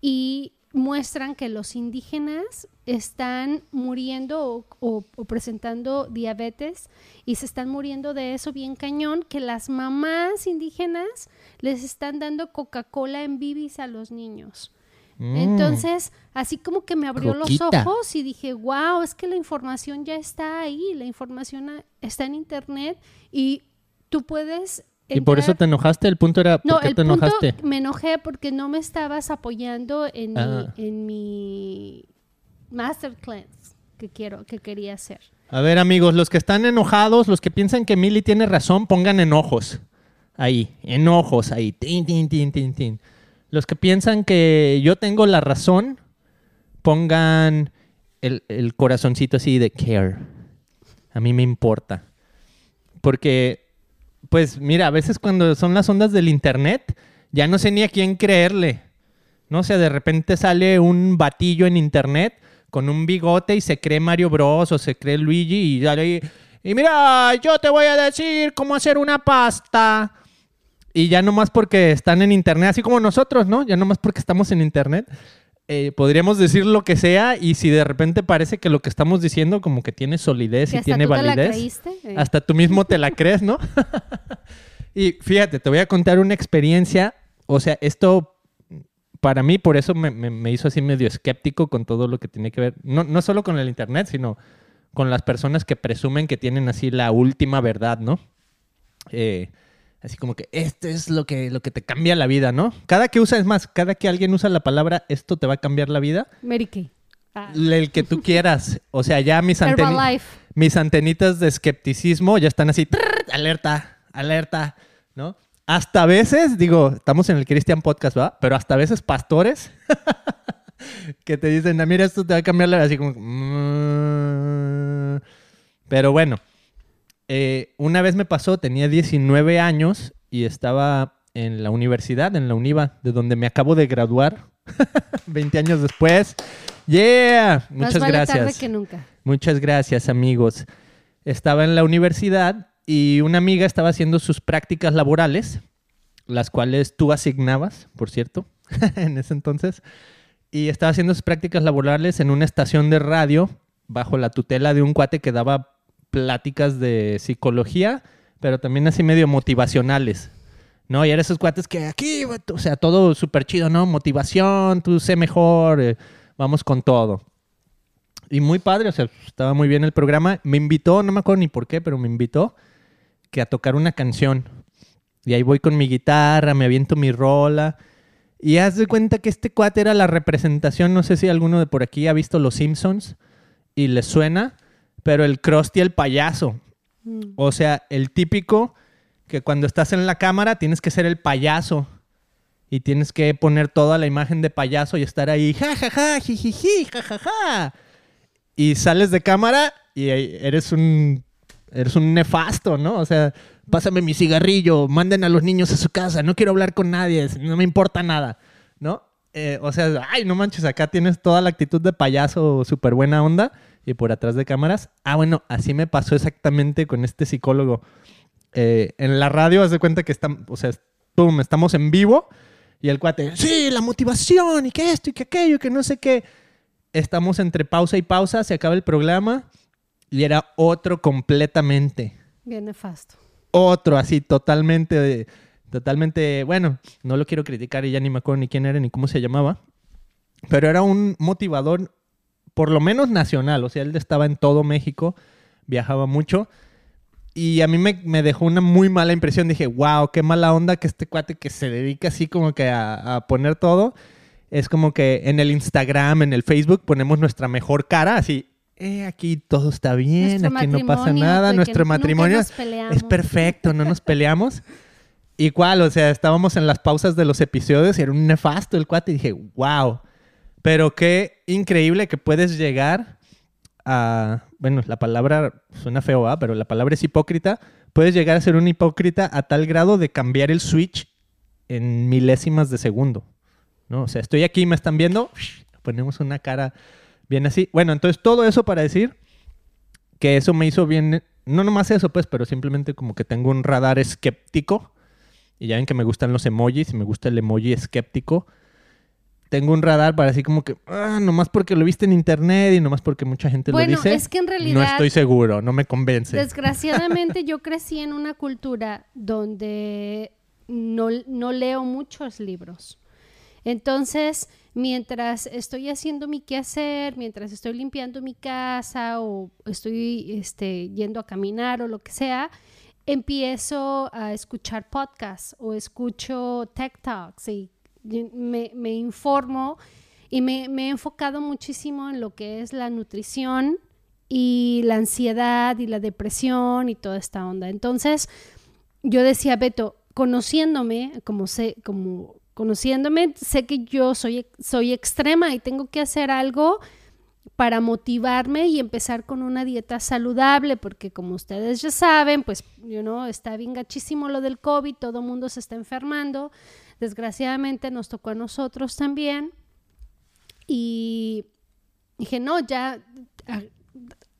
y 0.00 0.52
muestran 0.72 1.34
que 1.34 1.48
los 1.48 1.76
indígenas 1.76 2.68
están 2.86 3.62
muriendo 3.72 4.44
o, 4.46 4.64
o- 4.80 5.04
o 5.16 5.24
presentando 5.24 6.06
diabetes 6.06 6.88
y 7.24 7.34
se 7.36 7.46
están 7.46 7.68
muriendo 7.68 8.14
de 8.14 8.34
eso 8.34 8.52
bien 8.52 8.74
cañón, 8.76 9.22
que 9.28 9.40
las 9.40 9.68
mamás 9.68 10.46
indígenas 10.46 11.28
les 11.60 11.84
están 11.84 12.18
dando 12.18 12.52
Coca-Cola 12.52 13.22
en 13.24 13.38
bibis 13.38 13.78
a 13.78 13.86
los 13.86 14.10
niños. 14.10 14.72
Mm. 15.18 15.36
Entonces, 15.36 16.12
así 16.34 16.56
como 16.56 16.84
que 16.84 16.96
me 16.96 17.06
abrió 17.06 17.38
Coquita. 17.38 17.68
los 17.72 17.86
ojos 17.86 18.16
y 18.16 18.22
dije, 18.22 18.54
wow, 18.54 19.02
es 19.02 19.14
que 19.14 19.26
la 19.28 19.36
información 19.36 20.04
ya 20.04 20.16
está 20.16 20.60
ahí, 20.60 20.94
la 20.94 21.04
información 21.04 21.84
está 22.00 22.24
en 22.24 22.34
internet 22.34 22.98
y 23.30 23.62
tú 24.08 24.22
puedes... 24.22 24.84
¿Y 25.14 25.20
por 25.20 25.38
eso 25.38 25.54
te 25.54 25.64
enojaste? 25.64 26.08
El 26.08 26.16
punto 26.16 26.40
era, 26.40 26.58
¿por 26.58 26.72
no, 26.72 26.80
qué 26.80 26.88
el 26.88 26.94
te 26.94 27.04
punto 27.04 27.14
enojaste? 27.26 27.54
me 27.62 27.78
enojé 27.78 28.18
porque 28.18 28.52
no 28.52 28.68
me 28.68 28.78
estabas 28.78 29.30
apoyando 29.30 30.06
en, 30.12 30.36
Ah. 30.38 30.72
mi, 30.76 30.84
en 30.86 31.06
mi 31.06 32.04
masterclass 32.70 33.44
que 33.98 34.08
quiero, 34.08 34.44
que 34.44 34.58
quería 34.58 34.94
hacer. 34.94 35.20
A 35.50 35.60
ver, 35.60 35.78
amigos, 35.78 36.14
los 36.14 36.30
que 36.30 36.38
están 36.38 36.64
enojados, 36.64 37.28
los 37.28 37.40
que 37.40 37.50
piensan 37.50 37.84
que 37.84 37.96
Mili 37.96 38.22
tiene 38.22 38.46
razón, 38.46 38.86
pongan 38.86 39.20
enojos. 39.20 39.80
Ahí, 40.36 40.74
enojos, 40.82 41.52
ahí. 41.52 41.72
Tin, 41.72 42.06
tin, 42.06 42.28
tin, 42.28 42.50
tin, 42.52 42.72
tin. 42.72 43.00
Los 43.50 43.66
que 43.66 43.76
piensan 43.76 44.24
que 44.24 44.80
yo 44.82 44.96
tengo 44.96 45.26
la 45.26 45.40
razón, 45.42 46.00
pongan 46.80 47.70
el, 48.22 48.44
el 48.48 48.74
corazoncito 48.74 49.36
así 49.36 49.58
de 49.58 49.70
care. 49.70 50.16
A 51.12 51.20
mí 51.20 51.32
me 51.34 51.42
importa. 51.42 52.04
Porque, 53.02 53.61
pues 54.32 54.58
mira, 54.58 54.86
a 54.86 54.90
veces 54.90 55.18
cuando 55.18 55.54
son 55.54 55.74
las 55.74 55.90
ondas 55.90 56.10
del 56.10 56.26
internet, 56.26 56.96
ya 57.32 57.46
no 57.46 57.58
sé 57.58 57.70
ni 57.70 57.82
a 57.82 57.88
quién 57.90 58.16
creerle. 58.16 58.80
No 59.50 59.58
o 59.58 59.62
sea, 59.62 59.76
de 59.76 59.90
repente 59.90 60.38
sale 60.38 60.80
un 60.80 61.18
batillo 61.18 61.66
en 61.66 61.76
internet 61.76 62.40
con 62.70 62.88
un 62.88 63.04
bigote 63.04 63.54
y 63.54 63.60
se 63.60 63.78
cree 63.78 64.00
Mario 64.00 64.30
Bros 64.30 64.72
o 64.72 64.78
se 64.78 64.96
cree 64.96 65.18
Luigi 65.18 65.76
y 65.76 65.84
sale 65.84 66.00
ahí, 66.00 66.20
y 66.62 66.74
mira, 66.74 67.34
yo 67.42 67.58
te 67.58 67.68
voy 67.68 67.84
a 67.84 67.94
decir 67.94 68.54
cómo 68.54 68.74
hacer 68.74 68.96
una 68.96 69.18
pasta. 69.18 70.14
Y 70.94 71.08
ya 71.08 71.20
nomás 71.20 71.50
porque 71.50 71.92
están 71.92 72.22
en 72.22 72.32
internet, 72.32 72.70
así 72.70 72.80
como 72.80 73.00
nosotros, 73.00 73.46
¿no? 73.46 73.66
Ya 73.66 73.76
nomás 73.76 73.98
porque 73.98 74.20
estamos 74.20 74.50
en 74.50 74.62
internet, 74.62 75.10
eh, 75.74 75.92
podríamos 75.92 76.38
decir 76.38 76.66
lo 76.66 76.82
que 76.84 76.96
sea 76.96 77.36
y 77.36 77.54
si 77.54 77.70
de 77.70 77.84
repente 77.84 78.22
parece 78.22 78.58
que 78.58 78.68
lo 78.68 78.80
que 78.80 78.88
estamos 78.88 79.20
diciendo 79.22 79.60
como 79.60 79.82
que 79.82 79.92
tiene 79.92 80.18
solidez 80.18 80.70
Que 80.70 80.76
y 80.76 80.78
hasta 80.80 80.84
tiene 80.84 81.06
tú 81.06 81.12
te 81.12 81.22
la 81.22 81.28
validez, 81.34 81.48
creíste. 81.50 81.90
eh. 82.04 82.14
hasta 82.16 82.40
tú 82.40 82.54
mismo 82.54 82.84
te 82.84 82.98
la 82.98 83.10
crees, 83.10 83.42
¿no? 83.42 83.58
y 84.94 85.12
fíjate, 85.20 85.60
te 85.60 85.68
voy 85.70 85.78
a 85.78 85.86
contar 85.86 86.18
una 86.18 86.34
experiencia, 86.34 87.14
o 87.46 87.60
sea, 87.60 87.78
esto 87.80 88.28
para 89.20 89.42
mí, 89.42 89.58
por 89.58 89.76
eso 89.76 89.94
me, 89.94 90.10
me- 90.10 90.30
me 90.30 90.50
hizo 90.50 90.68
así 90.68 90.82
medio 90.82 91.06
escéptico 91.08 91.68
con 91.68 91.84
todo 91.84 92.08
lo 92.08 92.18
que 92.18 92.28
tiene 92.28 92.50
que 92.50 92.60
ver, 92.60 92.74
no, 92.82 93.04
no 93.04 93.22
solo 93.22 93.42
con 93.42 93.58
el 93.58 93.68
Internet, 93.68 94.08
sino 94.10 94.36
con 94.94 95.08
las 95.10 95.22
personas 95.22 95.64
que 95.64 95.76
presumen 95.76 96.26
que 96.26 96.36
tienen 96.36 96.68
así 96.68 96.90
la 96.90 97.10
última 97.12 97.60
verdad, 97.60 97.98
¿no? 98.00 98.18
Eh, 99.10 99.50
así 100.02 100.16
como 100.16 100.34
que 100.34 100.48
esto 100.52 100.88
es 100.88 101.08
lo 101.08 101.24
que, 101.26 101.50
lo 101.50 101.60
que 101.60 101.70
te 101.70 101.82
cambia 101.82 102.16
la 102.16 102.26
vida, 102.26 102.52
¿no? 102.52 102.74
Cada 102.86 103.08
que 103.08 103.20
usa, 103.20 103.38
es 103.38 103.44
más, 103.44 103.66
cada 103.66 103.94
que 103.94 104.08
alguien 104.08 104.32
usa 104.34 104.48
la 104.50 104.60
palabra 104.60 105.04
esto 105.08 105.36
te 105.36 105.46
va 105.46 105.54
a 105.54 105.58
cambiar 105.58 105.88
la 105.88 106.00
vida, 106.00 106.26
Mary 106.42 106.66
Kay. 106.66 106.90
Ah, 107.34 107.50
el 107.54 107.90
que 107.92 108.02
tú 108.02 108.20
quieras. 108.20 108.80
O 108.90 109.02
sea, 109.02 109.18
ya 109.20 109.40
mis, 109.40 109.62
anteni- 109.62 110.20
mis 110.54 110.76
antenitas 110.76 111.40
de 111.40 111.48
escepticismo 111.48 112.36
ya 112.36 112.48
están 112.48 112.68
así, 112.68 112.84
trrr, 112.84 113.24
alerta, 113.32 113.98
alerta, 114.12 114.76
¿no? 115.14 115.36
Hasta 115.66 116.02
a 116.02 116.06
veces, 116.06 116.58
digo, 116.58 116.92
estamos 116.96 117.30
en 117.30 117.38
el 117.38 117.46
Christian 117.46 117.80
Podcast, 117.80 118.16
¿verdad? 118.16 118.34
Pero 118.40 118.56
hasta 118.56 118.74
a 118.74 118.76
veces 118.76 119.00
pastores 119.00 119.70
que 121.24 121.38
te 121.38 121.46
dicen, 121.46 121.80
ah, 121.80 121.86
mira, 121.86 122.04
esto 122.04 122.26
te 122.26 122.34
va 122.34 122.40
a 122.40 122.42
cambiar 122.42 122.68
la 122.68 122.76
vida, 122.78 122.86
así 122.86 122.98
como... 122.98 123.14
"Mm". 123.16 125.20
Pero 125.88 126.12
bueno, 126.12 126.36
eh, 127.34 127.74
una 127.78 128.02
vez 128.02 128.14
me 128.14 128.26
pasó, 128.26 128.58
tenía 128.58 128.88
19 128.88 129.58
años 129.58 130.12
y 130.28 130.44
estaba 130.44 131.22
en 131.32 131.62
la 131.62 131.70
universidad, 131.70 132.36
en 132.36 132.46
la 132.46 132.54
UNIVA, 132.54 133.00
de 133.02 133.12
donde 133.12 133.36
me 133.36 133.46
acabo 133.46 133.74
de 133.74 133.86
graduar 133.86 134.48
20 135.28 135.58
años 135.58 135.80
después. 135.80 136.36
¡Yeah! 136.86 137.66
Más 137.70 137.86
Muchas 137.86 138.00
vale 138.00 138.12
gracias. 138.12 138.38
tarde 138.38 138.52
que 138.60 138.68
nunca. 138.68 139.06
Muchas 139.24 139.60
gracias, 139.60 140.10
amigos. 140.10 140.66
Estaba 141.24 141.64
en 141.64 141.74
la 141.74 141.84
universidad 141.84 142.68
y 142.84 143.22
una 143.22 143.38
amiga 143.38 143.64
estaba 143.64 143.88
haciendo 143.88 144.18
sus 144.18 144.42
prácticas 144.42 144.92
laborales, 144.92 145.60
las 146.26 146.50
cuales 146.50 146.98
tú 146.98 147.12
asignabas, 147.12 147.88
por 147.96 148.10
cierto, 148.10 148.44
en 148.96 149.16
ese 149.16 149.32
entonces. 149.32 149.82
Y 150.50 150.68
estaba 150.68 150.90
haciendo 150.90 151.14
sus 151.14 151.22
prácticas 151.22 151.62
laborales 151.62 152.20
en 152.20 152.28
una 152.28 152.44
estación 152.44 152.90
de 152.90 152.98
radio 152.98 153.48
bajo 153.88 154.18
la 154.18 154.28
tutela 154.28 154.74
de 154.74 154.82
un 154.82 154.92
cuate 154.92 155.20
que 155.20 155.32
daba 155.32 155.71
pláticas 156.12 156.78
de 156.78 157.16
psicología, 157.18 158.04
pero 158.38 158.60
también 158.60 158.86
así 158.86 159.02
medio 159.02 159.26
motivacionales. 159.26 160.30
¿No? 160.88 161.06
Y 161.06 161.10
eran 161.10 161.20
esos 161.20 161.38
cuates 161.38 161.66
que 161.66 161.86
aquí, 161.86 162.24
o 162.24 162.58
sea, 162.58 162.76
todo 162.76 163.14
súper 163.14 163.44
chido, 163.44 163.70
¿no? 163.70 163.86
Motivación, 163.86 164.82
tú 164.82 165.00
sé 165.00 165.16
mejor, 165.16 165.80
eh, 165.80 165.96
vamos 166.36 166.62
con 166.62 166.82
todo. 166.82 167.22
Y 168.28 168.40
muy 168.40 168.58
padre, 168.58 168.90
o 168.90 168.92
sea, 168.92 169.08
estaba 169.26 169.54
muy 169.54 169.68
bien 169.68 169.84
el 169.84 169.92
programa. 169.92 170.40
Me 170.42 170.58
invitó, 170.58 171.02
no 171.02 171.10
me 171.10 171.20
acuerdo 171.20 171.40
ni 171.40 171.48
por 171.48 171.66
qué, 171.66 171.80
pero 171.80 171.96
me 171.96 172.08
invitó 172.08 172.54
que 173.30 173.40
a 173.40 173.46
tocar 173.46 173.74
una 173.74 173.92
canción. 173.92 174.48
Y 175.24 175.32
ahí 175.32 175.42
voy 175.42 175.60
con 175.60 175.78
mi 175.78 175.88
guitarra, 175.88 176.52
me 176.52 176.66
aviento 176.66 176.94
mi 176.94 177.10
rola. 177.10 177.78
Y 178.38 178.58
haz 178.58 178.76
de 178.76 178.86
cuenta 178.86 179.18
que 179.18 179.30
este 179.30 179.50
cuate 179.50 179.80
era 179.80 179.94
la 179.94 180.08
representación, 180.08 180.92
no 180.92 181.02
sé 181.02 181.16
si 181.16 181.28
alguno 181.28 181.58
de 181.58 181.66
por 181.66 181.82
aquí 181.82 182.06
ha 182.08 182.12
visto 182.12 182.38
Los 182.38 182.56
Simpsons 182.56 183.16
y 183.74 183.86
le 183.86 184.02
suena, 184.02 184.56
pero 185.02 185.24
el 185.24 185.40
Krusty 185.40 185.80
el 185.80 185.92
payaso. 185.92 186.58
Mm. 187.04 187.32
O 187.36 187.52
sea, 187.52 187.82
el 187.90 188.10
típico 188.10 188.74
que 189.26 189.42
cuando 189.42 189.66
estás 189.66 189.92
en 189.92 190.06
la 190.06 190.16
cámara 190.16 190.56
tienes 190.56 190.80
que 190.80 190.90
ser 190.90 191.06
el 191.06 191.18
payaso. 191.18 191.86
Y 192.68 192.80
tienes 192.80 193.12
que 193.12 193.34
poner 193.34 193.68
toda 193.68 193.98
la 193.98 194.06
imagen 194.06 194.40
de 194.40 194.48
payaso 194.48 194.96
y 194.96 195.02
estar 195.02 195.28
ahí, 195.28 195.52
ja, 195.52 195.76
ja, 195.76 195.90
ja, 195.90 196.20
jijiji, 196.20 196.86
ja, 196.90 197.02
ja, 197.02 197.18
ja. 197.18 197.74
Y 198.56 198.76
sales 198.76 199.10
de 199.10 199.20
cámara 199.20 199.74
y 199.94 200.08
eres 200.08 200.72
un, 200.72 201.22
eres 201.70 201.96
un 201.96 202.14
nefasto, 202.14 202.78
¿no? 202.78 202.94
O 202.94 203.04
sea, 203.04 203.34
pásame 203.70 204.00
mi 204.00 204.14
cigarrillo, 204.14 204.88
manden 204.88 205.24
a 205.24 205.28
los 205.28 205.42
niños 205.42 205.70
a 205.70 205.76
su 205.76 205.90
casa, 205.90 206.22
no 206.22 206.34
quiero 206.34 206.52
hablar 206.52 206.74
con 206.74 206.90
nadie, 206.90 207.28
no 207.40 207.56
me 207.56 207.64
importa 207.64 208.02
nada, 208.02 208.38
¿no? 208.78 209.02
Eh, 209.34 209.58
o 209.62 209.72
sea, 209.72 210.08
ay, 210.10 210.24
no 210.24 210.34
manches, 210.34 210.64
acá 210.64 210.86
tienes 210.86 211.20
toda 211.20 211.40
la 211.40 211.50
actitud 211.50 211.80
de 211.80 211.92
payaso, 211.92 212.64
súper 212.64 212.94
buena 212.94 213.22
onda, 213.22 213.52
y 213.84 213.94
por 213.94 214.12
atrás 214.12 214.34
de 214.34 214.44
cámaras. 214.44 214.90
Ah, 215.04 215.16
bueno, 215.16 215.42
así 215.48 215.74
me 215.74 215.86
pasó 215.86 216.14
exactamente 216.14 216.86
con 216.86 217.04
este 217.04 217.26
psicólogo. 217.26 217.82
Eh, 218.52 218.94
en 218.98 219.18
la 219.18 219.28
radio, 219.28 219.62
haz 219.62 219.70
de 219.70 219.78
cuenta 219.78 220.02
que 220.02 220.12
estamos, 220.12 220.40
o 220.48 220.56
sea, 220.56 220.70
pum, 221.14 221.40
estamos 221.40 221.74
en 221.74 221.90
vivo 221.90 222.28
y 222.80 222.88
el 222.88 222.98
cuate, 222.98 223.36
sí, 223.36 223.70
la 223.70 223.80
motivación 223.80 224.66
y 224.66 224.70
que 224.70 224.92
esto 224.92 225.10
y 225.10 225.12
que 225.12 225.22
aquello, 225.22 225.58
que 225.58 225.70
no 225.70 225.82
sé 225.82 225.98
qué. 225.98 226.24
Estamos 226.92 227.38
entre 227.38 227.64
pausa 227.64 227.96
y 227.96 228.02
pausa, 228.02 228.44
se 228.44 228.54
acaba 228.54 228.74
el 228.74 228.82
programa 228.82 229.44
y 230.10 230.24
era 230.24 230.52
otro 230.56 231.00
completamente. 231.00 232.18
Bien 232.44 232.64
nefasto. 232.64 233.14
Otro, 233.52 233.96
así, 233.96 234.20
totalmente, 234.20 235.26
totalmente, 235.70 236.44
bueno, 236.44 236.78
no 237.02 237.16
lo 237.16 237.26
quiero 237.26 237.44
criticar 237.44 237.84
y 237.84 237.92
ya 237.92 238.00
ni 238.00 238.10
me 238.10 238.18
acuerdo 238.18 238.40
ni 238.40 238.48
quién 238.48 238.66
era 238.66 238.80
ni 238.80 238.90
cómo 238.90 239.08
se 239.08 239.20
llamaba, 239.20 239.60
pero 240.48 240.68
era 240.68 240.82
un 240.82 241.16
motivador, 241.18 241.94
por 242.54 242.70
lo 242.70 242.80
menos 242.80 243.08
nacional, 243.08 243.64
o 243.64 243.68
sea, 243.68 243.82
él 243.82 243.94
estaba 243.96 244.26
en 244.26 244.36
todo 244.36 244.64
México, 244.64 245.14
viajaba 245.66 246.06
mucho 246.06 246.48
y 247.34 247.62
a 247.62 247.66
mí 247.66 247.78
me, 247.78 248.00
me 248.04 248.22
dejó 248.22 248.44
una 248.44 248.60
muy 248.60 248.88
mala 248.88 249.12
impresión. 249.12 249.48
Dije, 249.48 249.66
wow, 249.66 250.10
qué 250.12 250.22
mala 250.22 250.52
onda 250.52 250.76
que 250.76 250.86
este 250.86 251.06
cuate 251.06 251.34
que 251.34 251.48
se 251.48 251.70
dedica 251.70 252.08
así 252.08 252.28
como 252.28 252.54
que 252.54 252.68
a, 252.68 253.16
a 253.16 253.26
poner 253.26 253.56
todo. 253.56 253.94
Es 254.50 254.68
como 254.68 254.92
que 254.92 255.22
en 255.24 255.40
el 255.40 255.50
Instagram, 255.50 256.22
en 256.22 256.32
el 256.34 256.42
Facebook 256.42 256.82
ponemos 256.84 257.18
nuestra 257.18 257.48
mejor 257.48 257.88
cara, 257.88 258.16
así, 258.16 258.50
eh, 258.76 259.06
aquí 259.06 259.38
todo 259.38 259.70
está 259.70 259.94
bien, 259.94 260.42
Nuestro 260.42 260.58
aquí 260.58 260.66
no 260.66 260.86
pasa 260.86 261.12
nada, 261.12 261.54
nuestro 261.54 261.86
matrimonio 261.86 262.38
nos 262.38 262.50
es 262.58 263.02
perfecto, 263.02 263.72
no 263.72 263.84
nos 263.84 264.02
peleamos. 264.02 264.62
Igual, 265.38 265.80
o 265.80 265.90
sea, 265.90 266.10
estábamos 266.10 266.56
en 266.56 266.66
las 266.66 266.80
pausas 266.80 267.16
de 267.16 267.24
los 267.24 267.40
episodios 267.40 267.98
y 267.98 268.02
era 268.02 268.12
un 268.12 268.26
nefasto 268.26 268.76
el 268.76 268.86
cuate 268.86 269.12
y 269.12 269.14
dije, 269.14 269.32
wow, 269.32 270.00
pero 270.62 270.94
qué 270.94 271.42
increíble 271.46 272.08
que 272.08 272.16
puedes 272.16 272.56
llegar 272.56 273.18
a, 273.84 274.44
bueno, 274.58 274.82
la 274.86 274.98
palabra 274.98 275.64
suena 275.82 276.02
feo, 276.02 276.28
¿ah? 276.28 276.38
pero 276.38 276.54
la 276.54 276.66
palabra 276.66 276.94
es 276.94 277.02
hipócrita, 277.02 277.60
puedes 277.92 278.14
llegar 278.14 278.36
a 278.36 278.40
ser 278.40 278.56
un 278.56 278.68
hipócrita 278.68 279.28
a 279.32 279.42
tal 279.42 279.66
grado 279.66 279.98
de 279.98 280.10
cambiar 280.10 280.50
el 280.50 280.60
switch 280.60 281.08
en 281.68 282.08
milésimas 282.08 282.70
de 282.70 282.78
segundo, 282.78 283.24
¿no? 283.88 284.04
O 284.04 284.08
sea, 284.08 284.20
estoy 284.20 284.44
aquí, 284.44 284.66
me 284.66 284.74
están 284.74 284.96
viendo, 284.98 285.30
ponemos 285.82 286.20
una 286.20 286.38
cara 286.38 286.74
bien 287.28 287.46
así. 287.46 287.68
Bueno, 287.72 287.92
entonces 287.92 288.22
todo 288.22 288.44
eso 288.44 288.64
para 288.64 288.82
decir 288.82 289.16
que 290.18 290.36
eso 290.36 290.54
me 290.54 290.66
hizo 290.66 290.86
bien, 290.86 291.24
no 291.44 291.64
nomás 291.64 291.90
eso 291.90 292.10
pues, 292.10 292.26
pero 292.26 292.44
simplemente 292.44 292.94
como 292.94 293.14
que 293.14 293.24
tengo 293.24 293.50
un 293.50 293.64
radar 293.64 293.98
escéptico 293.98 294.92
y 295.58 295.68
ya 295.68 295.76
ven 295.76 295.86
que 295.86 295.94
me 295.94 296.04
gustan 296.04 296.32
los 296.32 296.46
emojis 296.46 296.90
y 296.90 296.96
me 296.96 297.04
gusta 297.04 297.28
el 297.28 297.38
emoji 297.38 297.72
escéptico. 297.72 298.46
Tengo 299.52 299.74
un 299.74 299.82
radar 299.82 300.16
para 300.16 300.30
así 300.30 300.42
como 300.42 300.64
que, 300.64 300.78
ah, 300.86 301.18
nomás 301.20 301.50
porque 301.50 301.76
lo 301.76 301.84
viste 301.84 302.06
en 302.06 302.12
internet 302.14 302.72
y 302.72 302.80
nomás 302.80 303.02
porque 303.02 303.26
mucha 303.26 303.50
gente 303.50 303.70
Bueno, 303.70 303.90
lo 303.92 303.96
dice. 303.98 304.14
es 304.14 304.26
que 304.30 304.38
en 304.38 304.46
No 304.46 304.50
realidad- 304.50 304.92
estoy 304.92 305.10
seguro, 305.10 305.60
no 305.60 305.74
me 305.74 305.84
convence. 305.84 306.34
Desgraciadamente 306.38 307.44
yo 307.44 307.58
crecí 307.58 307.98
en 307.98 308.14
una 308.14 308.32
cultura 308.32 309.04
donde 309.12 310.32
no, 310.68 311.08
no 311.26 311.52
leo 311.52 311.84
muchos 311.84 312.40
libros. 312.40 312.98
Entonces, 313.64 314.48
mientras 314.72 315.46
estoy 315.46 315.90
haciendo 315.90 316.28
mi 316.28 316.40
quehacer, 316.40 317.18
mientras 317.18 317.52
estoy 317.52 317.74
limpiando 317.74 318.22
mi 318.22 318.34
casa 318.34 319.20
o 319.20 319.50
estoy 319.66 320.32
este, 320.38 320.88
yendo 320.88 321.20
a 321.20 321.26
caminar 321.26 321.82
o 321.82 321.88
lo 321.88 321.98
que 322.02 322.10
sea, 322.10 322.50
empiezo 323.04 324.08
a 324.14 324.32
escuchar 324.32 324.88
podcasts 324.88 325.54
o 325.58 325.74
escucho 325.74 326.70
tech 326.74 326.98
talks 327.02 327.48
y 327.48 327.70
me, 328.02 328.70
me 328.74 328.92
informo 328.92 329.78
y 330.30 330.40
me, 330.40 330.68
me 330.68 330.86
he 330.86 330.88
enfocado 330.90 331.40
muchísimo 331.40 332.08
en 332.10 332.20
lo 332.20 332.34
que 332.34 332.60
es 332.60 332.72
la 332.72 332.90
nutrición 332.90 333.78
y 334.28 334.80
la 334.84 334.96
ansiedad 334.96 335.78
y 335.78 335.86
la 335.86 336.00
depresión 336.00 336.88
y 336.88 336.94
toda 336.94 337.18
esta 337.18 337.46
onda. 337.46 337.68
Entonces, 337.68 338.28
yo 339.02 339.22
decía, 339.22 339.56
Beto, 339.56 339.96
conociéndome, 340.14 341.20
como 341.24 341.46
sé, 341.46 341.76
como 341.84 342.36
conociéndome, 342.54 343.34
sé 343.36 343.66
que 343.66 343.84
yo 343.84 344.14
soy, 344.14 344.46
soy 344.58 344.92
extrema 344.92 345.54
y 345.54 345.58
tengo 345.58 345.86
que 345.86 346.00
hacer 346.00 346.30
algo 346.30 346.80
para 347.56 347.80
motivarme 347.80 348.68
y 348.68 348.78
empezar 348.78 349.24
con 349.24 349.42
una 349.42 349.64
dieta 349.64 350.00
saludable, 350.00 350.76
porque 350.76 351.10
como 351.10 351.34
ustedes 351.34 351.82
ya 351.82 351.90
saben, 351.90 352.42
pues, 352.42 352.64
you 352.82 353.00
know, 353.00 353.24
está 353.24 353.56
bien 353.56 353.72
gachísimo 353.72 354.28
lo 354.28 354.40
del 354.40 354.58
COVID, 354.58 354.94
todo 354.94 355.22
mundo 355.22 355.48
se 355.48 355.60
está 355.60 355.74
enfermando, 355.74 356.52
desgraciadamente 357.02 357.90
nos 357.90 358.08
tocó 358.08 358.30
a 358.30 358.34
nosotros 358.36 358.94
también, 358.94 359.52
y 360.68 361.46
dije, 362.16 362.38
no, 362.38 362.60
ya 362.60 363.04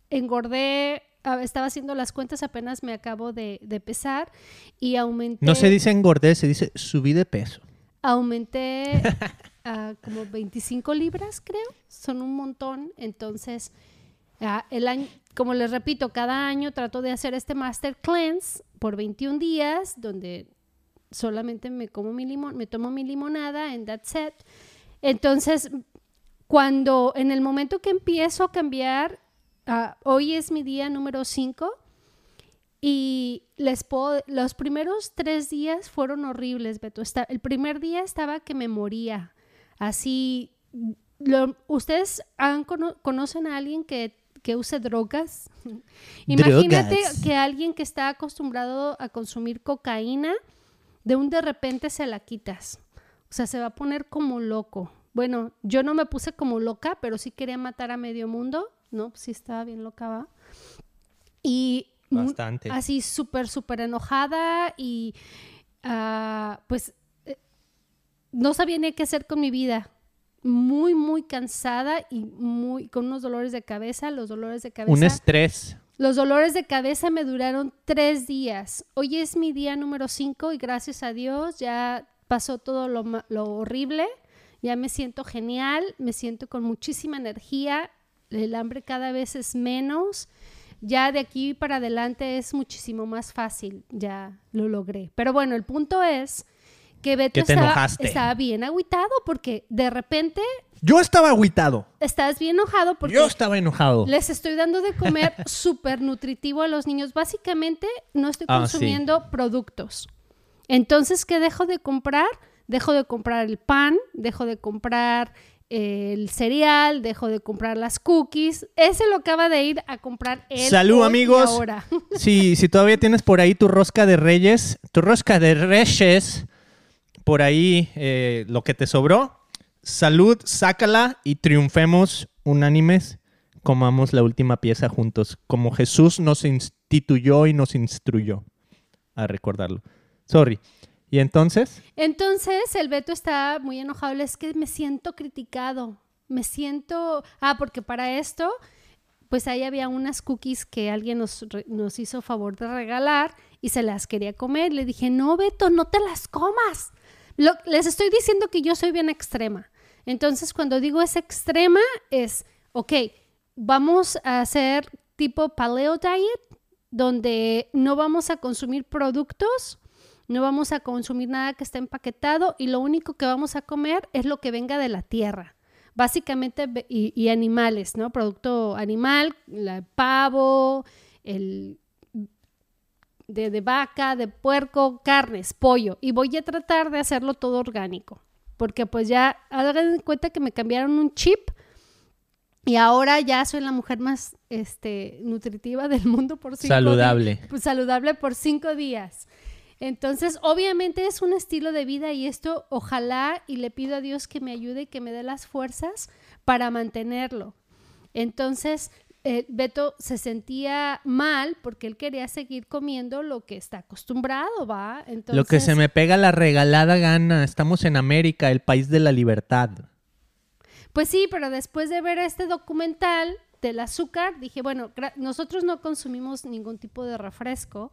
engordé, 0.09 1.03
estaba 1.43 1.67
haciendo 1.67 1.97
las 1.97 2.13
cuentas, 2.13 2.45
apenas 2.45 2.85
me 2.85 2.93
acabo 2.93 3.33
de, 3.33 3.59
de 3.63 3.81
pesar 3.81 4.31
y 4.79 4.95
aumenté. 4.95 5.45
No 5.45 5.57
se 5.57 5.69
dice 5.69 5.91
engordé, 5.91 6.37
se 6.37 6.47
dice 6.47 6.71
subí 6.77 7.13
de 7.13 7.25
peso. 7.25 7.61
Aumenté 8.01 9.03
a 9.65 9.95
como 10.03 10.25
25 10.25 10.95
libras, 10.95 11.41
creo. 11.41 11.61
Son 11.89 12.23
un 12.23 12.37
montón. 12.37 12.93
Entonces, 12.97 13.73
el 14.71 14.87
año, 14.87 15.09
como 15.35 15.53
les 15.55 15.73
repito, 15.73 16.11
cada 16.11 16.47
año 16.47 16.71
trato 16.71 17.03
de 17.03 17.11
hacer 17.11 17.35
este 17.35 17.55
Master 17.55 17.97
Cleanse 17.97 18.63
por 18.79 18.95
21 18.97 19.39
días, 19.39 19.95
donde 19.99 20.47
solamente 21.13 21.71
me 21.71 21.89
como 21.89 22.13
mi 22.13 22.27
limón, 22.27 22.57
me 22.57 22.67
tomo 22.67 22.91
mi 22.91 23.05
limonada 23.05 23.75
en 23.75 23.85
that 23.87 24.03
set. 24.05 24.35
Entonces, 25.03 25.71
cuando 26.47 27.13
en 27.17 27.31
el 27.31 27.41
momento 27.41 27.81
que 27.81 27.91
empiezo 27.91 28.45
a 28.45 28.53
cambiar, 28.53 29.19
ah, 29.67 29.97
hoy 30.05 30.35
es 30.35 30.51
mi 30.51 30.63
día 30.63 30.89
número 30.91 31.25
5 31.25 31.71
y 32.81 33.45
les 33.57 33.85
puedo, 33.85 34.23
los 34.27 34.55
primeros 34.55 35.13
tres 35.15 35.49
días 35.51 35.89
fueron 35.91 36.25
horribles, 36.25 36.81
Beto. 36.81 37.01
Está- 37.03 37.25
el 37.25 37.39
primer 37.39 37.79
día 37.81 38.01
estaba 38.03 38.41
que 38.41 38.55
me 38.55 38.67
moría. 38.69 39.33
Así, 39.79 40.51
lo- 41.21 41.57
¿ustedes 41.69 42.23
han 42.37 42.65
cono- 42.65 42.97
conocen 43.03 43.47
a 43.47 43.57
alguien 43.57 43.85
que, 43.85 44.17
que 44.43 44.57
use 44.57 44.81
drogas? 44.81 45.49
Imagínate 46.27 46.97
Drogas. 46.97 47.23
que 47.23 47.35
alguien 47.37 47.73
que 47.73 47.83
está 47.85 48.09
acostumbrado 48.09 48.97
a 49.01 49.09
consumir 49.09 49.63
cocaína, 49.63 50.33
de 51.05 51.17
un 51.17 51.31
de 51.31 51.41
repente 51.41 51.91
se 51.91 52.07
la 52.07 52.21
quitas. 52.21 52.81
O 53.31 53.35
sea, 53.35 53.47
se 53.47 53.59
va 53.59 53.67
a 53.67 53.75
poner 53.75 54.07
como 54.07 54.41
loco. 54.41 54.93
Bueno, 55.15 55.53
yo 55.63 55.83
no 55.83 55.95
me 55.95 56.07
puse 56.07 56.33
como 56.33 56.61
loca, 56.61 56.99
pero 57.01 57.19
sí 57.19 57.31
quería 57.31 57.59
matar 57.59 57.91
a 57.91 57.97
medio 57.97 58.29
mundo. 58.29 58.69
No, 58.91 59.13
sí 59.15 59.31
estaba 59.31 59.65
bien 59.65 59.85
loca, 59.85 60.09
¿va? 60.09 60.29
Y 61.43 61.89
Bastante. 62.11 62.71
así 62.71 63.01
súper, 63.01 63.49
súper 63.49 63.81
enojada 63.81 64.75
y 64.77 65.15
ah, 65.83 66.61
pues 66.67 66.95
eh, 67.25 67.39
no 68.33 68.55
sabía 68.55 68.79
ni 68.79 68.93
qué 68.93 69.03
hacer 69.03 69.27
con 69.27 69.41
mi 69.41 69.51
vida. 69.51 69.91
Muy, 70.43 70.95
muy 70.95 71.23
cansada 71.23 72.05
y 72.11 72.25
muy 72.25 72.89
con 72.89 73.07
unos 73.07 73.23
dolores 73.23 73.53
de 73.53 73.63
cabeza. 73.63 74.11
Los 74.11 74.29
dolores 74.29 74.63
de 74.63 74.73
cabeza. 74.73 74.93
Un 74.93 75.05
estrés. 75.05 75.77
Los 76.03 76.17
dolores 76.17 76.53
de 76.53 76.65
cabeza 76.65 77.11
me 77.11 77.23
duraron 77.23 77.73
tres 77.85 78.27
días. 78.27 78.85
Hoy 78.95 79.19
es 79.19 79.37
mi 79.37 79.53
día 79.53 79.77
número 79.77 80.09
cinco 80.09 80.53
y 80.53 80.59
gracias 80.59 81.05
a 81.05 81.13
Dios 81.13 81.61
ya 81.61 82.09
pasó 82.27 82.59
todo 82.59 82.89
lo, 82.89 83.45
horrible. 83.45 84.09
Ya 84.63 84.75
me 84.75 84.89
siento 84.89 85.23
genial, 85.23 85.85
me 85.99 86.13
siento 86.13 86.49
con 86.49 86.65
muchísima 86.65 87.19
energía. 87.19 87.89
El 88.31 88.57
hambre 88.57 88.83
cada 88.83 89.13
vez 89.13 89.37
es 89.37 89.55
menos. 89.55 90.29
Ya 90.81 91.13
de 91.13 91.21
aquí 91.21 91.55
para 91.55 91.77
adelante 91.77 92.37
es 92.37 92.53
muchísimo 92.53 93.07
más 93.07 93.33
fácil. 93.33 93.85
Ya 93.89 94.41
lo 94.51 94.69
logré. 94.69 95.13
Pero 95.15 95.33
bueno, 95.33 95.55
el 95.55 95.63
punto 95.63 96.03
es 96.03 96.47
que 97.03 97.17
Beto 97.17 97.35
Que 97.35 97.43
te 97.43 97.53
estaba, 97.53 97.67
enojaste. 97.73 98.07
estaba 98.07 98.35
bien 98.35 98.65
agüitado 98.65 99.11
porque 99.27 99.67
de 99.69 99.91
repente 99.91 100.41
Yo 100.81 101.01
estaba 101.01 101.29
agüitado. 101.31 101.87
estás 102.01 102.39
bien 102.39 102.57
enojado 102.57 102.95
porque 102.95 103.15
Yo 103.15 103.27
estaba 103.27 103.59
enojado. 103.59 104.07
les 104.07 104.31
estoy 104.31 104.55
dando 104.57 104.81
de 104.81 104.95
comer 104.95 105.35
súper 105.47 106.01
nutritivo 106.01 106.63
a 106.63 106.69
los 106.69 106.87
niños. 106.87 107.13
Básicamente 107.13 107.87
no 108.15 108.29
estoy 108.29 108.47
Ah, 108.49 108.61
consumiendo 108.61 109.31
productos. 109.31 110.09
Entonces, 110.69 111.25
¿qué 111.27 111.39
dejo 111.41 111.67
de 111.67 111.79
comprar? 111.79 112.29
Dejo 112.69 112.93
de 112.93 113.05
comprar 113.05 113.47
el 113.47 113.59
pan, 113.59 113.97
dejo 114.15 114.47
de 114.47 114.57
comprar 114.57 115.35
eh, 115.69 116.13
el 116.15 116.31
cereal, 116.31 117.03
dejo 117.03 117.29
de 117.29 117.41
comprar 117.41 117.77
las 117.77 117.99
cookies. 117.99 118.69
Ese 118.77 119.07
lo 119.09 119.17
acaba 119.17 119.49
de 119.49 119.65
ir 119.65 119.83
a 119.87 119.99
comprar 119.99 120.47
él. 120.49 120.71
Salud, 120.71 121.05
amigos. 121.05 121.51
ahora. 121.51 121.85
Sí, 122.17 122.57
si 122.57 122.69
todavía 122.69 122.97
tienes 122.99 123.23
por 123.23 123.41
ahí 123.41 123.55
tu 123.55 123.69
rosca 123.69 124.07
de 124.07 124.17
reyes, 124.17 124.79
tu 124.93 125.01
rosca 125.01 125.39
de 125.41 125.55
reyes, 125.55 126.47
por 127.25 127.43
ahí 127.43 127.91
eh, 127.95 128.45
lo 128.49 128.63
que 128.63 128.75
te 128.75 128.87
sobró, 128.87 129.41
salud, 129.83 130.39
sácala 130.45 131.21
y 131.25 131.37
triunfemos 131.37 132.29
unánimes, 132.45 133.19
comamos 133.63 134.13
la 134.13 134.23
última 134.23 134.59
pieza 134.59 134.89
juntos, 134.89 135.39
como 135.47 135.71
Jesús 135.73 136.21
nos 136.21 136.45
instituyó 136.45 137.47
y 137.47 137.55
nos 137.55 137.75
instruyó 137.75 138.45
a 139.15 139.27
recordarlo. 139.27 139.83
Sorry. 140.27 140.59
¿Y 141.11 141.19
entonces? 141.19 141.83
Entonces 141.95 142.75
el 142.75 142.89
Beto 142.89 143.13
está 143.13 143.59
muy 143.61 143.79
enojado. 143.79 144.15
Es 144.15 144.39
que 144.39 144.55
me 144.55 144.67
siento 144.67 145.15
criticado. 145.15 145.99
Me 146.29 146.43
siento. 146.43 147.23
Ah, 147.39 147.57
porque 147.59 147.83
para 147.83 148.19
esto, 148.19 148.51
pues 149.29 149.47
ahí 149.47 149.63
había 149.63 149.89
unas 149.89 150.23
cookies 150.23 150.65
que 150.65 150.91
alguien 150.91 151.19
nos, 151.19 151.45
nos 151.67 151.99
hizo 151.99 152.23
favor 152.23 152.57
de 152.57 152.67
regalar 152.67 153.35
y 153.61 153.69
se 153.69 153.83
las 153.83 154.07
quería 154.07 154.33
comer. 154.33 154.73
Le 154.73 154.87
dije, 154.87 155.11
no, 155.11 155.37
Beto, 155.37 155.69
no 155.69 155.85
te 155.85 156.01
las 156.01 156.29
comas. 156.29 156.93
Lo- 157.37 157.57
les 157.67 157.87
estoy 157.87 158.11
diciendo 158.11 158.49
que 158.49 158.63
yo 158.63 158.75
soy 158.75 158.93
bien 158.93 159.09
extrema. 159.09 159.71
Entonces, 160.07 160.53
cuando 160.53 160.81
digo 160.81 161.01
es 161.01 161.17
extrema, 161.17 161.81
es, 162.11 162.45
ok, 162.73 162.93
vamos 163.57 164.19
a 164.25 164.41
hacer 164.41 164.89
tipo 165.17 165.51
paleo 165.51 165.99
diet, 165.99 166.59
donde 166.91 167.69
no 167.73 167.97
vamos 167.97 168.29
a 168.31 168.37
consumir 168.37 168.85
productos, 168.85 169.79
no 170.29 170.43
vamos 170.43 170.73
a 170.73 170.81
consumir 170.81 171.29
nada 171.29 171.53
que 171.55 171.65
esté 171.65 171.79
empaquetado 171.79 172.55
y 172.59 172.67
lo 172.69 172.81
único 172.81 173.15
que 173.15 173.27
vamos 173.27 173.55
a 173.57 173.63
comer 173.63 174.09
es 174.13 174.25
lo 174.25 174.39
que 174.41 174.51
venga 174.51 174.79
de 174.79 174.89
la 174.89 175.03
tierra. 175.03 175.57
Básicamente, 175.95 176.67
y, 176.89 177.13
y 177.15 177.29
animales, 177.29 177.97
¿no? 177.97 178.11
Producto 178.11 178.75
animal, 178.77 179.37
la- 179.47 179.83
pavo, 179.95 180.85
el 181.23 181.79
de, 183.33 183.51
de 183.51 183.61
vaca, 183.61 184.17
de 184.17 184.29
puerco, 184.29 185.01
carnes, 185.05 185.53
pollo. 185.55 185.99
Y 186.01 186.13
voy 186.13 186.37
a 186.37 186.43
tratar 186.43 186.91
de 186.91 186.99
hacerlo 186.99 187.35
todo 187.35 187.59
orgánico. 187.59 188.23
Porque 188.57 188.87
pues 188.87 189.09
ya, 189.09 189.39
hagan 189.51 189.97
de 189.97 190.01
cuenta 190.03 190.31
que 190.31 190.41
me 190.41 190.53
cambiaron 190.53 190.93
un 190.93 191.13
chip 191.15 191.51
y 192.65 192.77
ahora 192.77 193.19
ya 193.21 193.45
soy 193.45 193.61
la 193.61 193.73
mujer 193.73 193.99
más 193.99 194.37
este, 194.49 195.19
nutritiva 195.23 195.89
del 195.89 196.07
mundo 196.07 196.37
por 196.37 196.57
cinco 196.57 196.73
Saludable. 196.75 197.35
di- 197.37 197.49
pues, 197.49 197.63
saludable 197.63 198.15
por 198.15 198.35
cinco 198.37 198.77
días. 198.77 199.27
Entonces, 199.81 200.39
obviamente 200.43 201.07
es 201.09 201.23
un 201.23 201.33
estilo 201.33 201.73
de 201.73 201.85
vida 201.85 202.13
y 202.13 202.29
esto 202.29 202.67
ojalá 202.71 203.43
y 203.49 203.57
le 203.57 203.73
pido 203.73 203.97
a 203.97 204.01
Dios 204.01 204.29
que 204.29 204.41
me 204.41 204.53
ayude 204.53 204.83
y 204.83 204.87
que 204.87 205.01
me 205.01 205.11
dé 205.11 205.25
las 205.25 205.49
fuerzas 205.49 206.09
para 206.45 206.71
mantenerlo. 206.71 207.57
Entonces, 208.15 208.93
eh, 209.25 209.47
Beto 209.49 209.95
se 209.99 210.19
sentía 210.19 211.01
mal 211.05 211.57
porque 211.63 211.87
él 211.87 211.97
quería 211.97 212.27
seguir 212.27 212.67
comiendo 212.67 213.23
lo 213.23 213.47
que 213.47 213.57
está 213.57 213.79
acostumbrado, 213.79 214.67
¿va? 214.67 215.05
Entonces, 215.07 215.37
Lo 215.37 215.45
que 215.45 215.61
se 215.61 215.77
me 215.77 215.89
pega 215.89 216.17
la 216.17 216.33
regalada 216.33 216.97
gana. 216.97 217.45
Estamos 217.45 217.85
en 217.85 217.97
América, 217.97 218.51
el 218.51 218.61
país 218.61 218.89
de 218.89 218.99
la 218.99 219.13
libertad. 219.13 219.71
Pues 220.93 221.09
sí, 221.09 221.29
pero 221.31 221.51
después 221.51 221.89
de 221.89 222.01
ver 222.01 222.19
este 222.19 222.47
documental 222.47 223.37
del 223.61 223.79
azúcar, 223.79 224.41
dije, 224.41 224.61
bueno, 224.61 224.91
nosotros 225.15 225.63
no 225.63 225.81
consumimos 225.81 226.45
ningún 226.45 226.79
tipo 226.79 227.05
de 227.05 227.17
refresco, 227.17 227.93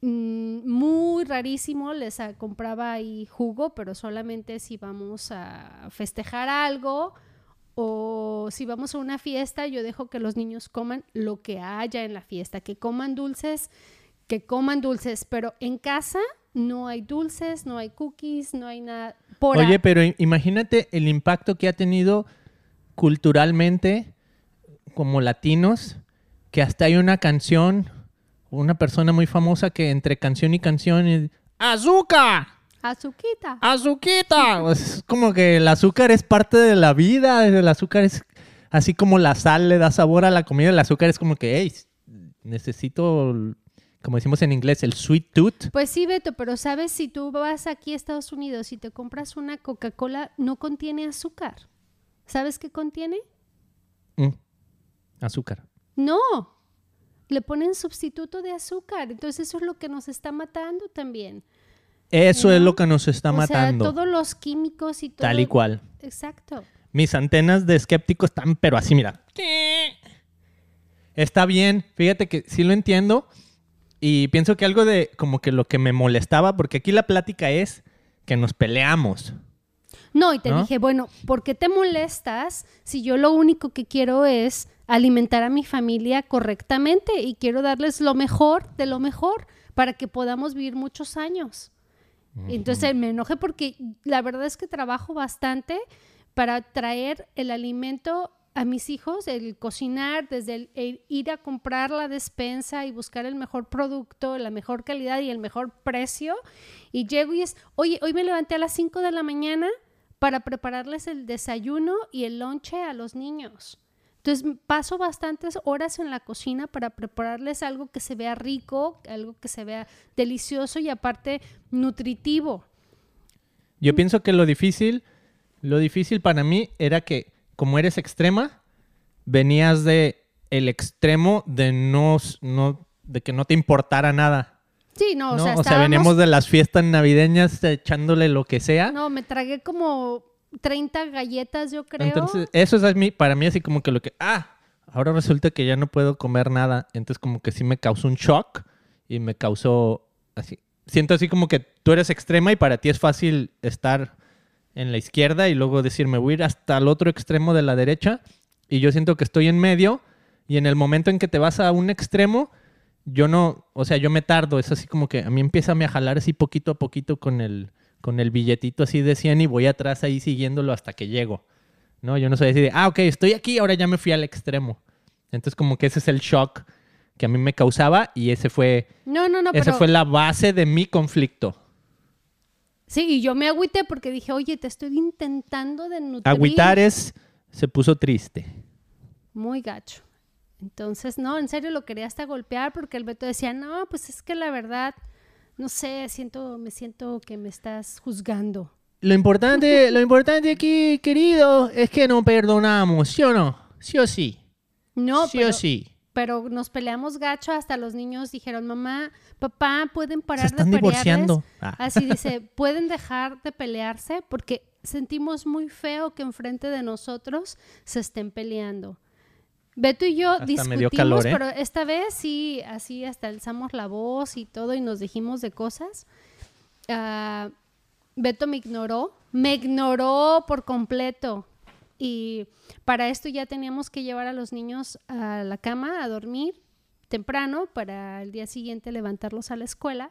mm, 0.00 0.60
muy 0.64 1.24
rarísimo 1.24 1.92
les 1.92 2.20
ah, 2.20 2.34
compraba 2.38 2.92
ahí 2.92 3.26
jugo, 3.26 3.74
pero 3.74 3.96
solamente 3.96 4.60
si 4.60 4.76
vamos 4.76 5.32
a 5.32 5.88
festejar 5.90 6.48
algo 6.48 7.14
o 7.82 8.50
si 8.50 8.66
vamos 8.66 8.94
a 8.94 8.98
una 8.98 9.16
fiesta, 9.16 9.66
yo 9.66 9.82
dejo 9.82 10.08
que 10.08 10.18
los 10.18 10.36
niños 10.36 10.68
coman 10.68 11.02
lo 11.14 11.40
que 11.40 11.60
haya 11.60 12.04
en 12.04 12.12
la 12.12 12.20
fiesta, 12.20 12.60
que 12.60 12.76
coman 12.76 13.14
dulces, 13.14 13.70
que 14.26 14.44
coman 14.44 14.82
dulces, 14.82 15.24
pero 15.24 15.54
en 15.60 15.78
casa 15.78 16.18
no 16.52 16.88
hay 16.88 17.00
dulces, 17.00 17.64
no 17.64 17.78
hay 17.78 17.88
cookies, 17.88 18.52
no 18.52 18.66
hay 18.66 18.82
nada. 18.82 19.16
Por 19.38 19.56
Oye, 19.56 19.78
pero 19.78 20.02
imagínate 20.18 20.88
el 20.92 21.08
impacto 21.08 21.54
que 21.54 21.68
ha 21.68 21.72
tenido 21.72 22.26
culturalmente 22.96 24.12
como 24.94 25.22
latinos, 25.22 25.96
que 26.50 26.60
hasta 26.60 26.84
hay 26.84 26.96
una 26.96 27.16
canción, 27.16 27.88
una 28.50 28.74
persona 28.74 29.12
muy 29.12 29.24
famosa 29.24 29.70
que 29.70 29.90
entre 29.90 30.18
canción 30.18 30.52
y 30.52 30.58
canción 30.58 31.30
¡Azúcar! 31.56 32.59
Azuquita. 32.82 33.58
¡Azuquita! 33.60 34.70
Es 34.72 35.02
como 35.06 35.32
que 35.32 35.58
el 35.58 35.68
azúcar 35.68 36.10
es 36.10 36.22
parte 36.22 36.56
de 36.56 36.76
la 36.76 36.94
vida, 36.94 37.46
el 37.46 37.68
azúcar 37.68 38.04
es 38.04 38.22
así 38.70 38.94
como 38.94 39.18
la 39.18 39.34
sal 39.34 39.68
le 39.68 39.78
da 39.78 39.90
sabor 39.90 40.24
a 40.24 40.30
la 40.30 40.44
comida, 40.44 40.70
el 40.70 40.78
azúcar 40.78 41.10
es 41.10 41.18
como 41.18 41.36
que, 41.36 41.58
hey, 41.58 41.72
necesito, 42.42 43.34
como 44.02 44.16
decimos 44.16 44.40
en 44.42 44.52
inglés, 44.52 44.82
el 44.82 44.94
sweet 44.94 45.32
tooth. 45.32 45.70
Pues 45.72 45.90
sí, 45.90 46.06
Beto, 46.06 46.32
pero 46.32 46.56
sabes, 46.56 46.92
si 46.92 47.08
tú 47.08 47.32
vas 47.32 47.66
aquí 47.66 47.92
a 47.92 47.96
Estados 47.96 48.32
Unidos 48.32 48.72
y 48.72 48.78
te 48.78 48.90
compras 48.90 49.36
una 49.36 49.58
Coca-Cola, 49.58 50.32
no 50.38 50.56
contiene 50.56 51.06
azúcar. 51.06 51.68
¿Sabes 52.26 52.58
qué 52.58 52.70
contiene? 52.70 53.18
Mm, 54.16 54.34
azúcar. 55.20 55.66
No, 55.96 56.18
le 57.28 57.42
ponen 57.42 57.74
sustituto 57.74 58.40
de 58.40 58.52
azúcar. 58.52 59.10
Entonces 59.10 59.48
eso 59.48 59.58
es 59.58 59.64
lo 59.64 59.78
que 59.78 59.88
nos 59.88 60.08
está 60.08 60.32
matando 60.32 60.88
también. 60.88 61.42
Eso 62.10 62.52
es 62.52 62.60
lo 62.60 62.74
que 62.74 62.86
nos 62.86 63.08
está 63.08 63.30
o 63.30 63.34
matando. 63.34 63.84
sea, 63.84 63.94
todos 63.94 64.08
los 64.08 64.34
químicos 64.34 65.02
y 65.02 65.10
todo. 65.10 65.28
Tal 65.28 65.40
y 65.40 65.46
cual. 65.46 65.80
Exacto. 66.00 66.64
Mis 66.92 67.14
antenas 67.14 67.66
de 67.66 67.76
escéptico 67.76 68.26
están, 68.26 68.56
pero 68.56 68.76
así, 68.76 68.94
mira. 68.94 69.22
Está 71.14 71.46
bien. 71.46 71.84
Fíjate 71.94 72.28
que 72.28 72.44
sí 72.46 72.64
lo 72.64 72.72
entiendo. 72.72 73.28
Y 74.00 74.28
pienso 74.28 74.56
que 74.56 74.64
algo 74.64 74.84
de 74.84 75.10
como 75.16 75.40
que 75.40 75.52
lo 75.52 75.68
que 75.68 75.78
me 75.78 75.92
molestaba, 75.92 76.56
porque 76.56 76.78
aquí 76.78 76.90
la 76.90 77.04
plática 77.04 77.50
es 77.50 77.82
que 78.24 78.36
nos 78.36 78.54
peleamos. 78.54 79.34
No, 80.12 80.34
y 80.34 80.38
te 80.38 80.50
¿No? 80.50 80.62
dije, 80.62 80.78
bueno, 80.78 81.08
¿por 81.26 81.42
qué 81.42 81.54
te 81.54 81.68
molestas 81.68 82.64
si 82.82 83.02
yo 83.02 83.16
lo 83.16 83.30
único 83.32 83.68
que 83.70 83.84
quiero 83.84 84.24
es 84.24 84.68
alimentar 84.86 85.42
a 85.42 85.50
mi 85.50 85.64
familia 85.64 86.22
correctamente 86.22 87.20
y 87.20 87.34
quiero 87.34 87.62
darles 87.62 88.00
lo 88.00 88.14
mejor 88.14 88.74
de 88.76 88.86
lo 88.86 88.98
mejor 88.98 89.46
para 89.74 89.92
que 89.92 90.08
podamos 90.08 90.54
vivir 90.54 90.74
muchos 90.74 91.16
años? 91.16 91.70
Entonces 92.48 92.94
me 92.94 93.10
enojé 93.10 93.36
porque 93.36 93.76
la 94.04 94.22
verdad 94.22 94.44
es 94.46 94.56
que 94.56 94.68
trabajo 94.68 95.14
bastante 95.14 95.78
para 96.34 96.62
traer 96.62 97.28
el 97.34 97.50
alimento 97.50 98.32
a 98.54 98.64
mis 98.64 98.90
hijos, 98.90 99.28
el 99.28 99.56
cocinar, 99.56 100.28
desde 100.28 100.70
el, 100.74 101.02
ir 101.08 101.30
a 101.30 101.38
comprar 101.38 101.90
la 101.90 102.08
despensa 102.08 102.84
y 102.84 102.92
buscar 102.92 103.26
el 103.26 103.34
mejor 103.34 103.68
producto, 103.68 104.38
la 104.38 104.50
mejor 104.50 104.84
calidad 104.84 105.20
y 105.20 105.30
el 105.30 105.38
mejor 105.38 105.70
precio. 105.82 106.34
Y 106.92 107.06
llego 107.06 107.32
y 107.32 107.42
es, 107.42 107.56
oye, 107.74 107.98
hoy 108.02 108.12
me 108.12 108.24
levanté 108.24 108.56
a 108.56 108.58
las 108.58 108.72
5 108.72 109.00
de 109.00 109.12
la 109.12 109.22
mañana 109.22 109.68
para 110.18 110.40
prepararles 110.40 111.06
el 111.06 111.26
desayuno 111.26 111.94
y 112.12 112.24
el 112.24 112.38
lonche 112.38 112.82
a 112.82 112.92
los 112.92 113.14
niños. 113.14 113.78
Entonces 114.22 114.44
paso 114.66 114.98
bastantes 114.98 115.58
horas 115.64 115.98
en 115.98 116.10
la 116.10 116.20
cocina 116.20 116.66
para 116.66 116.90
prepararles 116.90 117.62
algo 117.62 117.86
que 117.90 118.00
se 118.00 118.14
vea 118.14 118.34
rico, 118.34 119.00
algo 119.08 119.34
que 119.40 119.48
se 119.48 119.64
vea 119.64 119.86
delicioso 120.14 120.78
y 120.78 120.90
aparte 120.90 121.40
nutritivo. 121.70 122.66
Yo 123.80 123.94
pienso 123.94 124.22
que 124.22 124.34
lo 124.34 124.44
difícil, 124.44 125.04
lo 125.62 125.78
difícil 125.78 126.20
para 126.20 126.44
mí 126.44 126.68
era 126.78 127.00
que 127.00 127.32
como 127.56 127.78
eres 127.78 127.96
extrema, 127.96 128.62
venías 129.24 129.84
de 129.84 130.26
el 130.50 130.68
extremo 130.68 131.42
de 131.46 131.72
no, 131.72 132.18
no 132.42 132.86
de 133.04 133.22
que 133.22 133.32
no 133.32 133.46
te 133.46 133.54
importara 133.54 134.12
nada. 134.12 134.60
Sí, 134.96 135.14
no, 135.16 135.32
o 135.32 135.36
¿no? 135.36 135.44
sea, 135.44 135.54
O 135.56 135.64
sea, 135.64 135.78
veníamos 135.78 136.18
de 136.18 136.26
las 136.26 136.46
fiestas 136.46 136.84
navideñas 136.84 137.64
echándole 137.64 138.28
lo 138.28 138.44
que 138.44 138.60
sea. 138.60 138.92
No, 138.92 139.08
me 139.08 139.22
tragué 139.22 139.60
como 139.60 140.24
30 140.60 141.06
galletas, 141.06 141.70
yo 141.72 141.84
creo. 141.84 142.06
Entonces, 142.08 142.48
eso 142.52 142.76
es 142.86 142.96
mí- 142.96 143.10
para 143.10 143.34
mí 143.34 143.46
así 143.46 143.60
como 143.60 143.82
que 143.82 143.90
lo 143.92 144.00
que, 144.02 144.14
ah, 144.18 144.56
ahora 144.86 145.12
resulta 145.12 145.50
que 145.50 145.66
ya 145.66 145.76
no 145.76 145.86
puedo 145.86 146.18
comer 146.18 146.50
nada. 146.50 146.88
Entonces 146.92 147.18
como 147.18 147.40
que 147.40 147.52
sí 147.52 147.64
me 147.64 147.78
causó 147.78 148.08
un 148.08 148.14
shock 148.14 148.62
y 149.08 149.20
me 149.20 149.34
causó 149.34 150.08
así. 150.34 150.58
Siento 150.86 151.14
así 151.14 151.28
como 151.28 151.46
que 151.48 151.60
tú 151.60 151.92
eres 151.92 152.10
extrema 152.10 152.50
y 152.52 152.56
para 152.56 152.78
ti 152.78 152.88
es 152.88 152.98
fácil 152.98 153.50
estar 153.62 154.16
en 154.74 154.92
la 154.92 154.98
izquierda 154.98 155.48
y 155.48 155.54
luego 155.54 155.82
decir, 155.82 156.08
me 156.08 156.18
voy 156.18 156.32
a 156.32 156.34
ir 156.34 156.42
hasta 156.42 156.78
el 156.78 156.88
otro 156.88 157.10
extremo 157.10 157.54
de 157.54 157.62
la 157.62 157.76
derecha. 157.76 158.20
Y 158.68 158.80
yo 158.80 158.90
siento 158.92 159.16
que 159.16 159.24
estoy 159.24 159.48
en 159.48 159.58
medio 159.58 160.00
y 160.48 160.56
en 160.56 160.66
el 160.66 160.74
momento 160.76 161.10
en 161.10 161.18
que 161.18 161.28
te 161.28 161.38
vas 161.38 161.60
a 161.60 161.70
un 161.72 161.90
extremo, 161.90 162.50
yo 163.04 163.28
no, 163.28 163.66
o 163.72 163.84
sea, 163.84 163.96
yo 163.96 164.10
me 164.10 164.22
tardo. 164.22 164.58
Es 164.58 164.70
así 164.72 164.86
como 164.88 165.08
que 165.08 165.20
a 165.22 165.30
mí 165.30 165.40
empieza 165.40 165.72
a 165.72 165.88
jalar 165.88 166.18
así 166.18 166.32
poquito 166.32 166.72
a 166.72 166.74
poquito 166.74 167.16
con 167.18 167.40
el, 167.40 167.70
con 168.00 168.20
el 168.20 168.30
billetito 168.30 168.82
así 168.84 169.00
de 169.02 169.14
100 169.14 169.40
y 169.42 169.46
voy 169.46 169.66
atrás 169.66 170.04
ahí 170.04 170.20
siguiéndolo 170.20 170.72
hasta 170.72 170.92
que 170.92 171.08
llego. 171.08 171.44
No, 172.02 172.16
yo 172.16 172.30
no 172.30 172.36
soy 172.36 172.48
así 172.50 172.60
de, 172.60 172.70
ah, 172.72 172.88
ok, 172.88 173.00
estoy 173.00 173.34
aquí, 173.34 173.58
ahora 173.58 173.74
ya 173.74 173.86
me 173.86 173.98
fui 173.98 174.12
al 174.12 174.24
extremo. 174.24 174.80
Entonces 175.32 175.54
como 175.54 175.76
que 175.76 175.86
ese 175.86 175.98
es 175.98 176.08
el 176.08 176.18
shock 176.20 176.62
que 177.16 177.26
a 177.26 177.28
mí 177.28 177.36
me 177.38 177.52
causaba 177.52 178.10
y 178.14 178.30
ese 178.30 178.48
fue, 178.48 178.88
No, 179.04 179.28
no, 179.28 179.42
no, 179.42 179.50
esa 179.52 179.64
pero 179.64 179.76
fue 179.76 179.88
la 179.88 180.04
base 180.04 180.52
de 180.54 180.64
mi 180.64 180.86
conflicto. 180.86 181.60
sí, 182.86 183.06
y 183.08 183.20
yo 183.22 183.34
me 183.34 183.48
agüité 183.48 183.84
porque 183.84 184.10
dije, 184.10 184.32
oye, 184.32 184.56
te 184.56 184.66
estoy 184.66 184.96
intentando 184.96 185.88
de 185.88 186.00
nutrir. 186.00 186.22
Agüitares 186.28 187.12
se 187.50 187.68
puso 187.68 187.96
triste. 187.96 188.46
Muy 189.34 189.60
gacho. 189.60 190.02
Entonces, 190.62 191.16
no, 191.18 191.38
en 191.38 191.48
serio 191.48 191.70
lo 191.70 191.84
quería 191.84 192.06
hasta 192.06 192.24
golpear 192.26 192.72
porque 192.72 192.96
el 192.96 193.04
Beto 193.04 193.26
decía, 193.26 193.52
no, 193.52 193.86
pues 193.88 194.08
es 194.10 194.22
que 194.22 194.34
la 194.34 194.50
verdad, 194.50 194.94
no 195.60 195.68
sé, 195.68 196.08
siento, 196.08 196.56
me 196.56 196.70
siento 196.70 197.20
que 197.20 197.36
me 197.36 197.50
estás 197.50 198.00
juzgando. 198.00 198.72
Lo 199.02 199.12
importante, 199.12 199.90
lo 199.90 200.00
importante 200.00 200.50
aquí, 200.50 200.98
querido, 201.00 201.68
es 201.68 201.90
que 201.90 202.08
no 202.08 202.24
perdonamos, 202.24 203.10
¿sí 203.10 203.22
o 203.22 203.34
no? 203.34 203.58
¿Sí 203.78 203.98
o 203.98 204.06
sí? 204.06 204.40
No, 204.94 205.26
¿Sí 205.26 205.36
pero, 205.36 205.50
o 205.50 205.52
sí? 205.52 205.86
pero 206.14 206.48
nos 206.48 206.70
peleamos 206.70 207.18
gacho, 207.18 207.52
hasta 207.52 207.76
los 207.76 207.94
niños 207.94 208.32
dijeron, 208.32 208.66
mamá, 208.66 209.12
papá, 209.38 209.90
¿pueden 209.92 210.22
parar 210.22 210.48
Se 210.48 210.54
están 210.54 210.70
de 210.70 210.78
divorciando. 210.78 211.44
Ah. 211.60 211.74
Así 211.76 212.06
dice, 212.06 212.40
¿pueden 212.54 212.88
dejar 212.88 213.42
de 213.42 213.52
pelearse? 213.52 214.22
Porque 214.30 214.62
sentimos 214.82 215.44
muy 215.44 215.68
feo 215.68 216.14
que 216.14 216.22
enfrente 216.22 216.68
de 216.68 216.82
nosotros 216.82 217.58
se 217.84 218.00
estén 218.00 218.30
peleando. 218.30 218.96
Beto 219.80 220.04
y 220.04 220.14
yo 220.14 220.32
Hasta 220.32 220.44
discutimos, 220.44 220.92
calor, 220.94 221.26
¿eh? 221.26 221.32
pero 221.32 221.48
esta 221.48 221.86
vez 221.86 222.12
sí, 222.12 222.60
así 222.66 223.06
hasta 223.06 223.28
alzamos 223.28 223.72
la 223.72 223.86
voz 223.86 224.36
y 224.36 224.44
todo 224.44 224.74
y 224.74 224.80
nos 224.82 224.98
dijimos 224.98 225.40
de 225.40 225.52
cosas. 225.52 226.06
Ah, 226.88 227.48
Beto 228.14 228.46
me 228.46 228.58
ignoró, 228.58 229.16
me 229.32 229.54
ignoró 229.54 230.44
por 230.46 230.66
completo. 230.66 231.46
Y 231.98 232.46
para 232.84 233.08
esto 233.08 233.30
ya 233.30 233.46
teníamos 233.46 233.88
que 233.88 234.02
llevar 234.02 234.26
a 234.26 234.34
los 234.34 234.52
niños 234.52 234.98
a 235.08 235.44
la 235.44 235.56
cama 235.56 236.04
a 236.04 236.08
dormir 236.08 236.60
temprano 237.08 237.66
para 237.72 238.22
el 238.22 238.32
día 238.32 238.46
siguiente 238.46 238.92
levantarlos 238.92 239.50
a 239.50 239.56
la 239.56 239.64
escuela. 239.64 240.10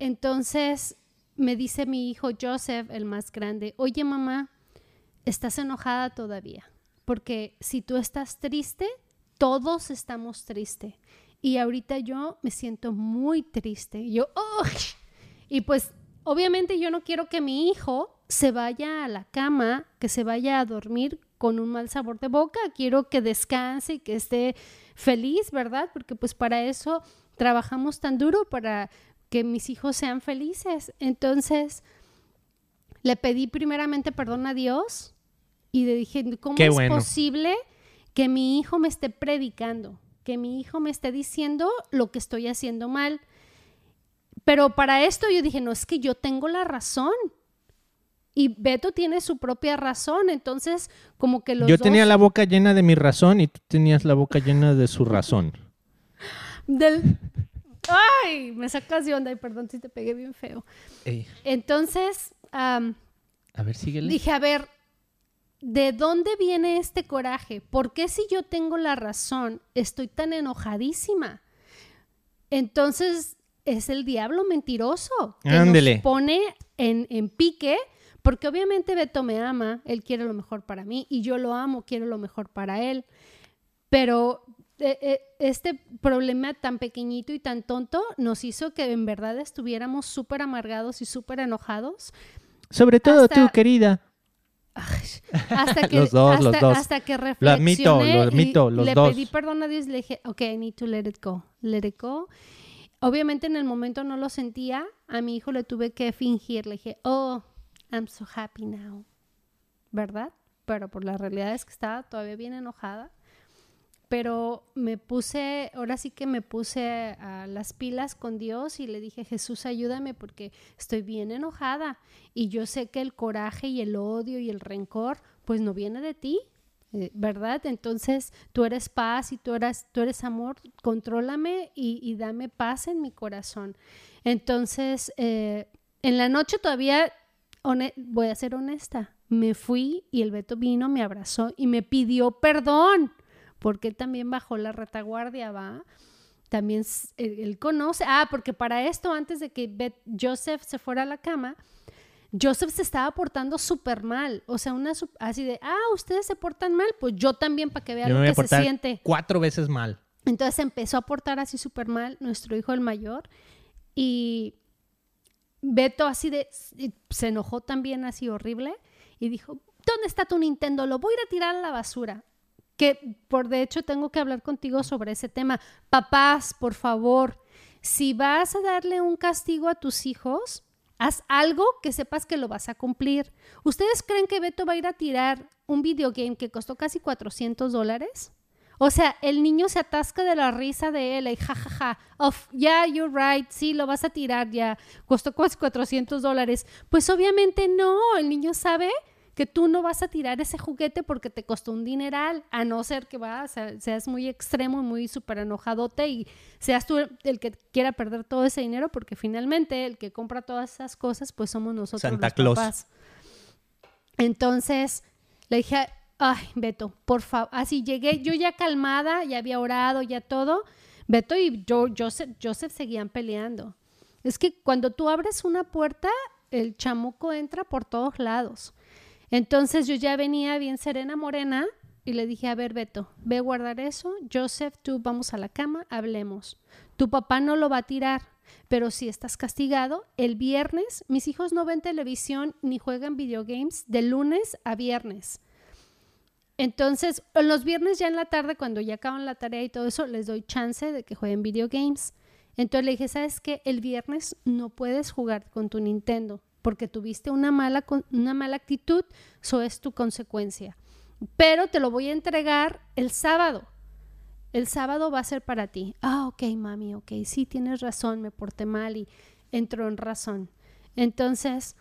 Entonces 0.00 0.96
me 1.36 1.54
dice 1.54 1.86
mi 1.86 2.10
hijo 2.10 2.30
Joseph, 2.40 2.90
el 2.90 3.04
más 3.04 3.30
grande, 3.30 3.74
oye 3.76 4.02
mamá, 4.02 4.50
estás 5.24 5.58
enojada 5.58 6.10
todavía, 6.10 6.69
porque 7.10 7.56
si 7.58 7.82
tú 7.82 7.96
estás 7.96 8.38
triste, 8.38 8.86
todos 9.36 9.90
estamos 9.90 10.44
tristes. 10.44 10.94
Y 11.42 11.56
ahorita 11.56 11.98
yo 11.98 12.38
me 12.40 12.52
siento 12.52 12.92
muy 12.92 13.42
triste. 13.42 14.08
Yo, 14.12 14.28
"Ugh". 14.36 14.68
y 15.48 15.62
pues 15.62 15.90
obviamente 16.22 16.78
yo 16.78 16.88
no 16.88 17.00
quiero 17.00 17.28
que 17.28 17.40
mi 17.40 17.68
hijo 17.68 18.16
se 18.28 18.52
vaya 18.52 19.04
a 19.04 19.08
la 19.08 19.24
cama, 19.24 19.88
que 19.98 20.08
se 20.08 20.22
vaya 20.22 20.60
a 20.60 20.64
dormir 20.64 21.18
con 21.36 21.58
un 21.58 21.70
mal 21.70 21.88
sabor 21.88 22.20
de 22.20 22.28
boca. 22.28 22.60
Quiero 22.76 23.08
que 23.08 23.20
descanse 23.20 23.94
y 23.94 23.98
que 23.98 24.14
esté 24.14 24.54
feliz, 24.94 25.50
¿verdad? 25.50 25.90
Porque 25.92 26.14
pues 26.14 26.34
para 26.34 26.62
eso 26.62 27.02
trabajamos 27.34 27.98
tan 27.98 28.18
duro, 28.18 28.48
para 28.48 28.88
que 29.30 29.42
mis 29.42 29.68
hijos 29.68 29.96
sean 29.96 30.20
felices. 30.20 30.92
Entonces, 31.00 31.82
le 33.02 33.16
pedí 33.16 33.48
primeramente 33.48 34.12
perdón 34.12 34.46
a 34.46 34.54
Dios 34.54 35.16
y 35.72 35.84
dije, 35.84 36.24
¿cómo 36.38 36.54
Qué 36.56 36.66
es 36.66 36.74
bueno. 36.74 36.94
posible 36.96 37.54
que 38.14 38.28
mi 38.28 38.58
hijo 38.58 38.78
me 38.78 38.88
esté 38.88 39.10
predicando? 39.10 39.98
Que 40.24 40.36
mi 40.36 40.60
hijo 40.60 40.80
me 40.80 40.90
esté 40.90 41.12
diciendo 41.12 41.68
lo 41.90 42.10
que 42.10 42.18
estoy 42.18 42.46
haciendo 42.48 42.88
mal. 42.88 43.20
Pero 44.44 44.70
para 44.74 45.04
esto 45.04 45.26
yo 45.32 45.42
dije, 45.42 45.60
no, 45.60 45.70
es 45.72 45.86
que 45.86 45.98
yo 46.00 46.14
tengo 46.14 46.48
la 46.48 46.64
razón. 46.64 47.12
Y 48.34 48.54
Beto 48.58 48.92
tiene 48.92 49.20
su 49.20 49.38
propia 49.38 49.76
razón. 49.76 50.30
Entonces, 50.30 50.90
como 51.18 51.42
que 51.44 51.54
los 51.54 51.68
Yo 51.68 51.76
dos- 51.76 51.84
tenía 51.84 52.06
la 52.06 52.16
boca 52.16 52.44
llena 52.44 52.74
de 52.74 52.82
mi 52.82 52.94
razón 52.94 53.40
y 53.40 53.48
tú 53.48 53.60
tenías 53.68 54.04
la 54.04 54.14
boca 54.14 54.38
llena 54.38 54.74
de 54.74 54.86
su 54.88 55.04
razón. 55.04 55.52
del... 56.66 57.18
Ay, 58.24 58.52
me 58.52 58.68
sacas 58.68 59.04
de 59.06 59.14
onda 59.14 59.32
y 59.32 59.36
perdón 59.36 59.68
si 59.68 59.78
te 59.78 59.88
pegué 59.88 60.14
bien 60.14 60.34
feo. 60.34 60.64
Ey, 61.04 61.26
Entonces, 61.44 62.34
am, 62.52 62.94
a 63.54 63.62
ver, 63.62 63.74
síguele. 63.74 64.08
dije, 64.08 64.30
a 64.30 64.38
ver, 64.38 64.68
¿de 65.60 65.92
dónde 65.92 66.30
viene 66.38 66.78
este 66.78 67.04
coraje? 67.04 67.60
¿Por 67.60 67.92
qué 67.92 68.08
si 68.08 68.22
yo 68.30 68.42
tengo 68.42 68.76
la 68.78 68.94
razón 68.96 69.60
estoy 69.74 70.08
tan 70.08 70.32
enojadísima? 70.32 71.42
Entonces, 72.50 73.36
es 73.64 73.88
el 73.88 74.04
diablo 74.04 74.44
mentiroso 74.44 75.36
que 75.42 75.50
Ándele. 75.50 75.94
nos 75.96 76.02
pone 76.02 76.40
en, 76.78 77.06
en 77.10 77.28
pique, 77.28 77.76
porque 78.22 78.48
obviamente 78.48 78.94
Beto 78.94 79.22
me 79.22 79.40
ama, 79.40 79.80
él 79.84 80.02
quiere 80.02 80.24
lo 80.24 80.34
mejor 80.34 80.62
para 80.64 80.84
mí 80.84 81.06
y 81.08 81.22
yo 81.22 81.38
lo 81.38 81.54
amo, 81.54 81.82
quiero 81.86 82.06
lo 82.06 82.18
mejor 82.18 82.48
para 82.48 82.82
él. 82.82 83.04
Pero 83.88 84.44
eh, 84.78 84.98
eh, 85.02 85.20
este 85.38 85.74
problema 86.00 86.54
tan 86.54 86.78
pequeñito 86.78 87.32
y 87.32 87.38
tan 87.38 87.62
tonto 87.62 88.02
nos 88.16 88.44
hizo 88.44 88.72
que 88.72 88.90
en 88.90 89.06
verdad 89.06 89.38
estuviéramos 89.38 90.06
súper 90.06 90.42
amargados 90.42 91.02
y 91.02 91.04
súper 91.04 91.40
enojados 91.40 92.12
Sobre 92.70 92.98
todo 93.00 93.24
hasta- 93.24 93.34
tú, 93.46 93.48
querida. 93.52 94.00
Hasta 94.74 95.88
que, 95.88 95.96
Los 96.00 96.10
dos, 96.10 96.32
hasta, 96.32 96.44
los 96.44 96.60
dos. 96.60 96.78
hasta 96.78 97.00
que 97.00 97.16
Lo 97.16 97.50
admito, 97.50 97.98
reflexioné 98.00 98.14
lo 98.14 98.22
admito, 98.22 98.70
los 98.70 98.86
le 98.86 98.94
dos. 98.94 99.10
pedí 99.10 99.26
perdón 99.26 99.62
a 99.62 99.68
Dios 99.68 99.86
y 99.86 99.90
le 99.90 99.96
dije, 99.98 100.20
ok, 100.24 100.40
I 100.42 100.56
need 100.58 100.74
to 100.74 100.86
let 100.86 101.08
it 101.08 101.22
go, 101.22 101.44
let 101.60 101.86
it 101.86 102.00
go. 102.00 102.28
Obviamente 103.00 103.46
en 103.46 103.56
el 103.56 103.64
momento 103.64 104.04
no 104.04 104.16
lo 104.16 104.28
sentía, 104.28 104.84
a 105.08 105.20
mi 105.22 105.36
hijo 105.36 105.52
le 105.52 105.64
tuve 105.64 105.92
que 105.92 106.12
fingir, 106.12 106.66
le 106.66 106.72
dije, 106.72 106.98
oh, 107.02 107.42
I'm 107.90 108.06
so 108.08 108.26
happy 108.34 108.66
now, 108.66 109.04
¿verdad? 109.90 110.32
Pero 110.66 110.88
por 110.88 111.04
la 111.04 111.16
realidad 111.16 111.54
es 111.54 111.64
que 111.64 111.72
estaba 111.72 112.02
todavía 112.04 112.36
bien 112.36 112.52
enojada. 112.52 113.10
Pero 114.10 114.64
me 114.74 114.98
puse, 114.98 115.70
ahora 115.72 115.96
sí 115.96 116.10
que 116.10 116.26
me 116.26 116.42
puse 116.42 117.16
a 117.20 117.46
las 117.46 117.72
pilas 117.72 118.16
con 118.16 118.38
Dios 118.38 118.80
y 118.80 118.88
le 118.88 119.00
dije, 119.00 119.24
Jesús, 119.24 119.66
ayúdame 119.66 120.14
porque 120.14 120.50
estoy 120.76 121.02
bien 121.02 121.30
enojada 121.30 121.96
y 122.34 122.48
yo 122.48 122.66
sé 122.66 122.88
que 122.88 123.02
el 123.02 123.14
coraje 123.14 123.68
y 123.68 123.80
el 123.80 123.94
odio 123.94 124.40
y 124.40 124.50
el 124.50 124.58
rencor 124.58 125.18
pues 125.44 125.60
no 125.60 125.74
viene 125.74 126.00
de 126.00 126.14
ti, 126.14 126.40
eh, 126.92 127.12
¿verdad? 127.14 127.64
Entonces 127.66 128.32
tú 128.52 128.64
eres 128.64 128.88
paz 128.88 129.30
y 129.30 129.36
tú 129.36 129.54
eres, 129.54 129.86
tú 129.92 130.00
eres 130.00 130.24
amor, 130.24 130.56
contrólame 130.82 131.70
y, 131.76 132.16
dame 132.16 132.48
paz 132.48 132.88
en 132.88 133.00
mi 133.00 133.12
corazón. 133.12 133.76
Entonces, 134.24 135.12
eh, 135.18 135.68
en 136.02 136.18
la 136.18 136.28
noche 136.28 136.58
todavía, 136.58 137.12
voy 137.94 138.26
a 138.26 138.34
ser 138.34 138.56
honesta, 138.56 139.14
me 139.28 139.54
fui 139.54 140.02
y 140.10 140.22
el 140.22 140.32
Beto 140.32 140.56
vino, 140.56 140.88
me 140.88 141.04
abrazó 141.04 141.54
y 141.56 141.68
me 141.68 141.82
pidió 141.84 142.32
perdón, 142.32 143.12
porque 143.60 143.88
él 143.88 143.94
también 143.96 144.28
bajó 144.30 144.56
la 144.56 144.72
retaguardia, 144.72 145.52
¿va? 145.52 145.84
También 146.48 146.82
él, 147.16 147.58
conoce, 147.60 148.04
ah, 148.08 148.26
porque 148.28 148.52
para 148.52 148.88
esto, 148.88 149.12
antes 149.12 149.38
de 149.38 149.50
que 149.50 149.68
Bet- 149.68 150.02
Joseph 150.20 150.62
se 150.66 150.80
fuera 150.80 151.02
a 151.02 151.06
la 151.06 151.18
cama, 151.18 151.54
Joseph 152.40 152.70
se 152.70 152.82
estaba 152.82 153.10
portando 153.12 153.56
súper 153.58 154.02
mal, 154.02 154.42
o 154.46 154.58
sea, 154.58 154.72
una 154.72 154.92
así 155.20 155.44
de, 155.44 155.60
ah, 155.62 155.76
ustedes 155.94 156.26
se 156.26 156.34
portan 156.34 156.74
mal, 156.74 156.88
pues 156.98 157.14
yo 157.16 157.34
también 157.34 157.70
para 157.70 157.84
que 157.84 157.94
vean 157.94 158.08
lo 158.12 158.20
que 158.20 158.34
se 158.34 158.60
siente. 158.62 159.00
cuatro 159.04 159.38
veces 159.38 159.68
mal. 159.68 160.00
Entonces 160.24 160.58
empezó 160.58 160.96
a 160.96 161.02
portar 161.02 161.38
así 161.38 161.56
súper 161.56 161.86
mal 161.88 162.16
nuestro 162.20 162.56
hijo 162.56 162.72
el 162.72 162.80
mayor 162.80 163.28
y 163.94 164.54
Beto 165.62 166.06
así 166.06 166.30
de, 166.30 166.48
se 167.10 167.28
enojó 167.28 167.60
también 167.60 168.04
así 168.04 168.28
horrible 168.28 168.74
y 169.18 169.28
dijo, 169.28 169.58
¿dónde 169.86 170.06
está 170.06 170.24
tu 170.24 170.38
Nintendo? 170.38 170.86
Lo 170.86 170.98
voy 170.98 171.12
a 171.12 171.20
ir 171.20 171.26
a 171.26 171.30
tirar 171.30 171.56
a 171.56 171.60
la 171.60 171.70
basura. 171.70 172.24
Que 172.80 173.18
por 173.28 173.48
de 173.48 173.60
hecho 173.60 173.82
tengo 173.82 174.08
que 174.08 174.20
hablar 174.20 174.42
contigo 174.42 174.82
sobre 174.82 175.12
ese 175.12 175.28
tema. 175.28 175.60
Papás, 175.90 176.54
por 176.58 176.72
favor, 176.72 177.38
si 177.82 178.14
vas 178.14 178.56
a 178.56 178.62
darle 178.62 179.02
un 179.02 179.18
castigo 179.18 179.68
a 179.68 179.74
tus 179.74 180.06
hijos, 180.06 180.64
haz 180.96 181.22
algo 181.28 181.62
que 181.82 181.92
sepas 181.92 182.24
que 182.24 182.38
lo 182.38 182.48
vas 182.48 182.70
a 182.70 182.74
cumplir. 182.74 183.34
¿Ustedes 183.64 184.02
creen 184.02 184.26
que 184.26 184.40
Beto 184.40 184.64
va 184.64 184.72
a 184.72 184.76
ir 184.76 184.86
a 184.86 184.94
tirar 184.94 185.50
un 185.66 185.82
videogame 185.82 186.36
que 186.36 186.50
costó 186.50 186.74
casi 186.76 187.00
400 187.00 187.70
dólares? 187.70 188.32
O 188.78 188.90
sea, 188.90 189.14
el 189.20 189.42
niño 189.42 189.68
se 189.68 189.80
atasca 189.80 190.24
de 190.24 190.36
la 190.36 190.50
risa 190.50 190.90
de 190.90 191.18
él 191.18 191.28
y 191.28 191.36
jajaja, 191.36 191.98
of, 192.16 192.48
yeah, 192.50 192.86
you're 192.86 193.12
right, 193.12 193.46
sí, 193.50 193.74
lo 193.74 193.86
vas 193.86 194.04
a 194.04 194.08
tirar 194.08 194.48
ya, 194.50 194.78
costó 195.04 195.34
casi 195.34 195.58
400 195.58 196.22
dólares. 196.22 196.64
Pues 196.88 197.10
obviamente 197.10 197.68
no, 197.68 198.16
el 198.16 198.30
niño 198.30 198.54
sabe 198.54 198.90
que 199.40 199.46
tú 199.46 199.68
no 199.68 199.80
vas 199.80 200.02
a 200.02 200.08
tirar 200.08 200.38
ese 200.42 200.58
juguete 200.58 201.02
porque 201.02 201.30
te 201.30 201.44
costó 201.44 201.72
un 201.72 201.82
dineral, 201.82 202.44
a 202.50 202.66
no 202.66 202.84
ser 202.84 203.06
que 203.06 203.16
vas, 203.16 203.54
seas 203.78 204.06
muy 204.06 204.28
extremo 204.28 204.80
y 204.80 204.82
muy 204.82 205.08
súper 205.08 205.38
enojadote 205.38 206.08
y 206.08 206.28
seas 206.58 206.86
tú 206.86 206.98
el, 206.98 207.40
que 207.40 207.52
quiera 207.72 207.92
perder 207.92 208.24
todo 208.24 208.44
ese 208.44 208.60
dinero 208.60 208.90
porque 208.90 209.16
finalmente 209.16 209.86
el 209.86 209.96
que 209.96 210.12
compra 210.12 210.42
todas 210.42 210.74
esas 210.74 210.94
cosas 210.94 211.32
pues 211.32 211.48
somos 211.48 211.74
nosotros 211.74 212.02
Santa 212.02 212.26
los 212.26 212.34
Claus. 212.34 212.58
papás. 212.58 212.86
Entonces 214.18 215.04
le 215.48 215.56
dije, 215.56 215.88
ay, 216.18 216.50
Beto, 216.54 216.92
por 217.06 217.22
favor, 217.22 217.48
así 217.50 217.82
llegué, 217.82 218.20
yo 218.20 218.34
ya 218.34 218.52
calmada, 218.52 219.24
ya 219.24 219.38
había 219.38 219.58
orado, 219.58 220.02
ya 220.02 220.20
todo. 220.20 220.64
Beto 221.08 221.34
y 221.34 221.64
yo, 221.66 221.86
Joseph, 221.96 222.36
Joseph 222.42 222.72
seguían 222.72 223.08
peleando. 223.08 223.74
Es 224.22 224.38
que 224.38 224.60
cuando 224.60 224.90
tú 224.90 225.08
abres 225.08 225.46
una 225.46 225.64
puerta, 225.64 226.10
el 226.50 226.76
chamuco 226.76 227.32
entra 227.32 227.64
por 227.64 227.86
todos 227.86 228.18
lados. 228.18 228.74
Entonces 229.30 229.86
yo 229.86 229.94
ya 229.94 230.16
venía 230.16 230.58
bien 230.58 230.76
serena 230.76 231.14
morena 231.14 231.66
y 232.04 232.14
le 232.14 232.26
dije, 232.26 232.48
a 232.48 232.54
ver, 232.54 232.72
Beto, 232.72 233.08
ve 233.18 233.36
a 233.38 233.42
guardar 233.42 233.78
eso. 233.78 234.12
Joseph, 234.32 234.74
tú 234.82 234.98
vamos 234.98 235.32
a 235.32 235.38
la 235.38 235.48
cama, 235.48 235.86
hablemos. 235.88 236.58
Tu 236.96 237.08
papá 237.08 237.38
no 237.40 237.54
lo 237.54 237.68
va 237.68 237.78
a 237.78 237.82
tirar, 237.84 238.22
pero 238.68 238.90
si 238.90 239.08
estás 239.08 239.36
castigado, 239.36 240.04
el 240.16 240.34
viernes, 240.34 241.04
mis 241.06 241.28
hijos 241.28 241.52
no 241.52 241.64
ven 241.64 241.80
televisión 241.80 242.56
ni 242.62 242.78
juegan 242.78 243.16
videogames 243.16 243.84
de 243.86 244.02
lunes 244.02 244.58
a 244.64 244.74
viernes. 244.74 245.40
Entonces, 246.56 247.22
en 247.34 247.48
los 247.48 247.64
viernes 247.64 247.98
ya 247.98 248.08
en 248.08 248.16
la 248.16 248.26
tarde, 248.26 248.56
cuando 248.56 248.80
ya 248.80 248.94
acaban 248.94 249.24
la 249.24 249.36
tarea 249.36 249.62
y 249.62 249.68
todo 249.68 249.86
eso, 249.86 250.06
les 250.06 250.26
doy 250.26 250.42
chance 250.42 250.90
de 250.90 251.04
que 251.04 251.14
jueguen 251.14 251.42
videogames. 251.42 252.14
Entonces 252.56 252.84
le 252.84 252.90
dije, 252.90 253.08
¿sabes 253.08 253.40
qué? 253.40 253.62
El 253.64 253.80
viernes 253.80 254.36
no 254.44 254.68
puedes 254.70 255.12
jugar 255.12 255.48
con 255.50 255.68
tu 255.68 255.80
Nintendo 255.80 256.42
porque 256.62 256.88
tuviste 256.88 257.30
una 257.30 257.50
mala, 257.50 257.84
una 258.12 258.34
mala 258.34 258.56
actitud, 258.56 259.04
eso 259.42 259.62
es 259.62 259.80
tu 259.80 259.92
consecuencia. 259.92 260.76
Pero 261.36 261.66
te 261.68 261.80
lo 261.80 261.90
voy 261.90 262.08
a 262.08 262.12
entregar 262.12 262.80
el 262.96 263.10
sábado. 263.10 263.66
El 264.52 264.66
sábado 264.66 265.10
va 265.10 265.20
a 265.20 265.24
ser 265.24 265.42
para 265.42 265.68
ti. 265.68 265.94
Ah, 266.02 266.26
ok, 266.26 266.42
mami, 266.56 266.94
ok, 266.94 267.12
sí 267.24 267.46
tienes 267.46 267.80
razón, 267.80 268.20
me 268.22 268.30
porté 268.30 268.66
mal 268.66 268.96
y 268.96 269.06
entró 269.52 269.86
en 269.88 269.96
razón. 269.96 270.50
Entonces, 270.96 271.76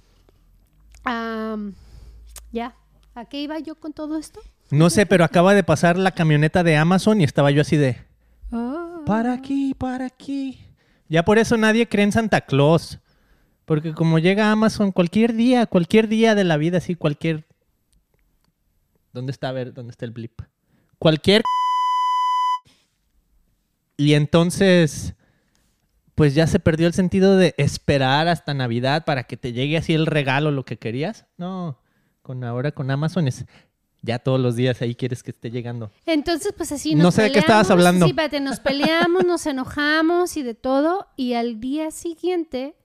am, 1.03 1.73
ya, 2.51 2.75
¿a 3.15 3.25
qué 3.25 3.41
iba 3.41 3.57
yo 3.59 3.75
con 3.75 3.93
todo 3.93 4.17
esto? 4.17 4.39
No 4.71 4.89
sé, 4.89 5.05
pero 5.05 5.23
acaba 5.23 5.53
de 5.55 5.63
pasar 5.63 5.97
la 5.97 6.11
camioneta 6.11 6.63
de 6.63 6.77
Amazon 6.77 7.21
y 7.21 7.23
estaba 7.23 7.49
yo 7.51 7.61
así 7.61 7.75
de, 7.77 7.97
Ah. 8.51 9.01
para 9.05 9.33
aquí, 9.33 9.73
para 9.73 10.05
aquí. 10.05 10.59
Ya 11.07 11.25
por 11.25 11.39
eso 11.39 11.57
nadie 11.57 11.87
cree 11.87 12.03
en 12.03 12.11
Santa 12.11 12.41
Claus. 12.41 12.99
Porque 13.69 13.93
como 13.93 14.17
llega 14.17 14.51
Amazon 14.51 14.91
cualquier 14.91 15.36
día, 15.36 15.67
cualquier 15.67 16.08
día 16.08 16.34
de 16.34 16.43
la 16.43 16.58
vida, 16.58 16.79
así, 16.79 16.95
cualquier... 16.95 17.45
¿Dónde 19.13 19.32
está? 19.32 19.49
A 19.49 19.51
ver, 19.51 19.75
¿dónde 19.75 19.91
está 19.91 20.05
el 20.05 20.12
blip? 20.12 20.41
Cualquier... 20.97 21.43
Y 23.95 24.15
entonces, 24.15 25.13
pues 26.15 26.34
ya 26.34 26.47
se 26.47 26.60
perdió 26.60 26.88
el 26.88 26.93
sentido 26.93 27.38
de 27.38 27.53
esperar 27.58 28.27
hasta 28.27 28.55
Navidad 28.55 29.05
para 29.05 29.25
que 29.25 29.38
te 29.38 29.53
llegue 29.53 29.77
así 29.77 29.93
el 29.93 30.08
regalo, 30.08 30.49
lo 30.49 30.65
que 30.65 30.77
querías. 30.77 31.27
No, 31.38 31.77
con 32.23 32.43
ahora 32.43 32.71
con 32.71 32.89
Amazon 32.89 33.27
es... 33.27 33.45
Ya 34.01 34.17
todos 34.17 34.39
los 34.39 34.55
días 34.55 34.82
ahí 34.82 34.95
quieres 34.95 35.21
que 35.21 35.29
esté 35.29 35.51
llegando. 35.51 35.91
Entonces, 36.08 36.55
pues 36.58 36.71
así 36.71 36.95
No 36.95 37.03
nos 37.03 37.13
sé 37.13 37.21
de 37.21 37.34
qué 37.34 37.39
estabas 37.39 37.69
hablando. 37.69 38.08
Sí, 38.08 38.13
espérate, 38.13 38.39
nos 38.39 38.62
peleamos, 38.62 39.25
nos 39.25 39.45
enojamos 39.45 40.38
y 40.38 40.41
de 40.41 40.55
todo. 40.55 41.05
Y 41.17 41.34
al 41.34 41.60
día 41.60 41.91
siguiente, 41.91 42.75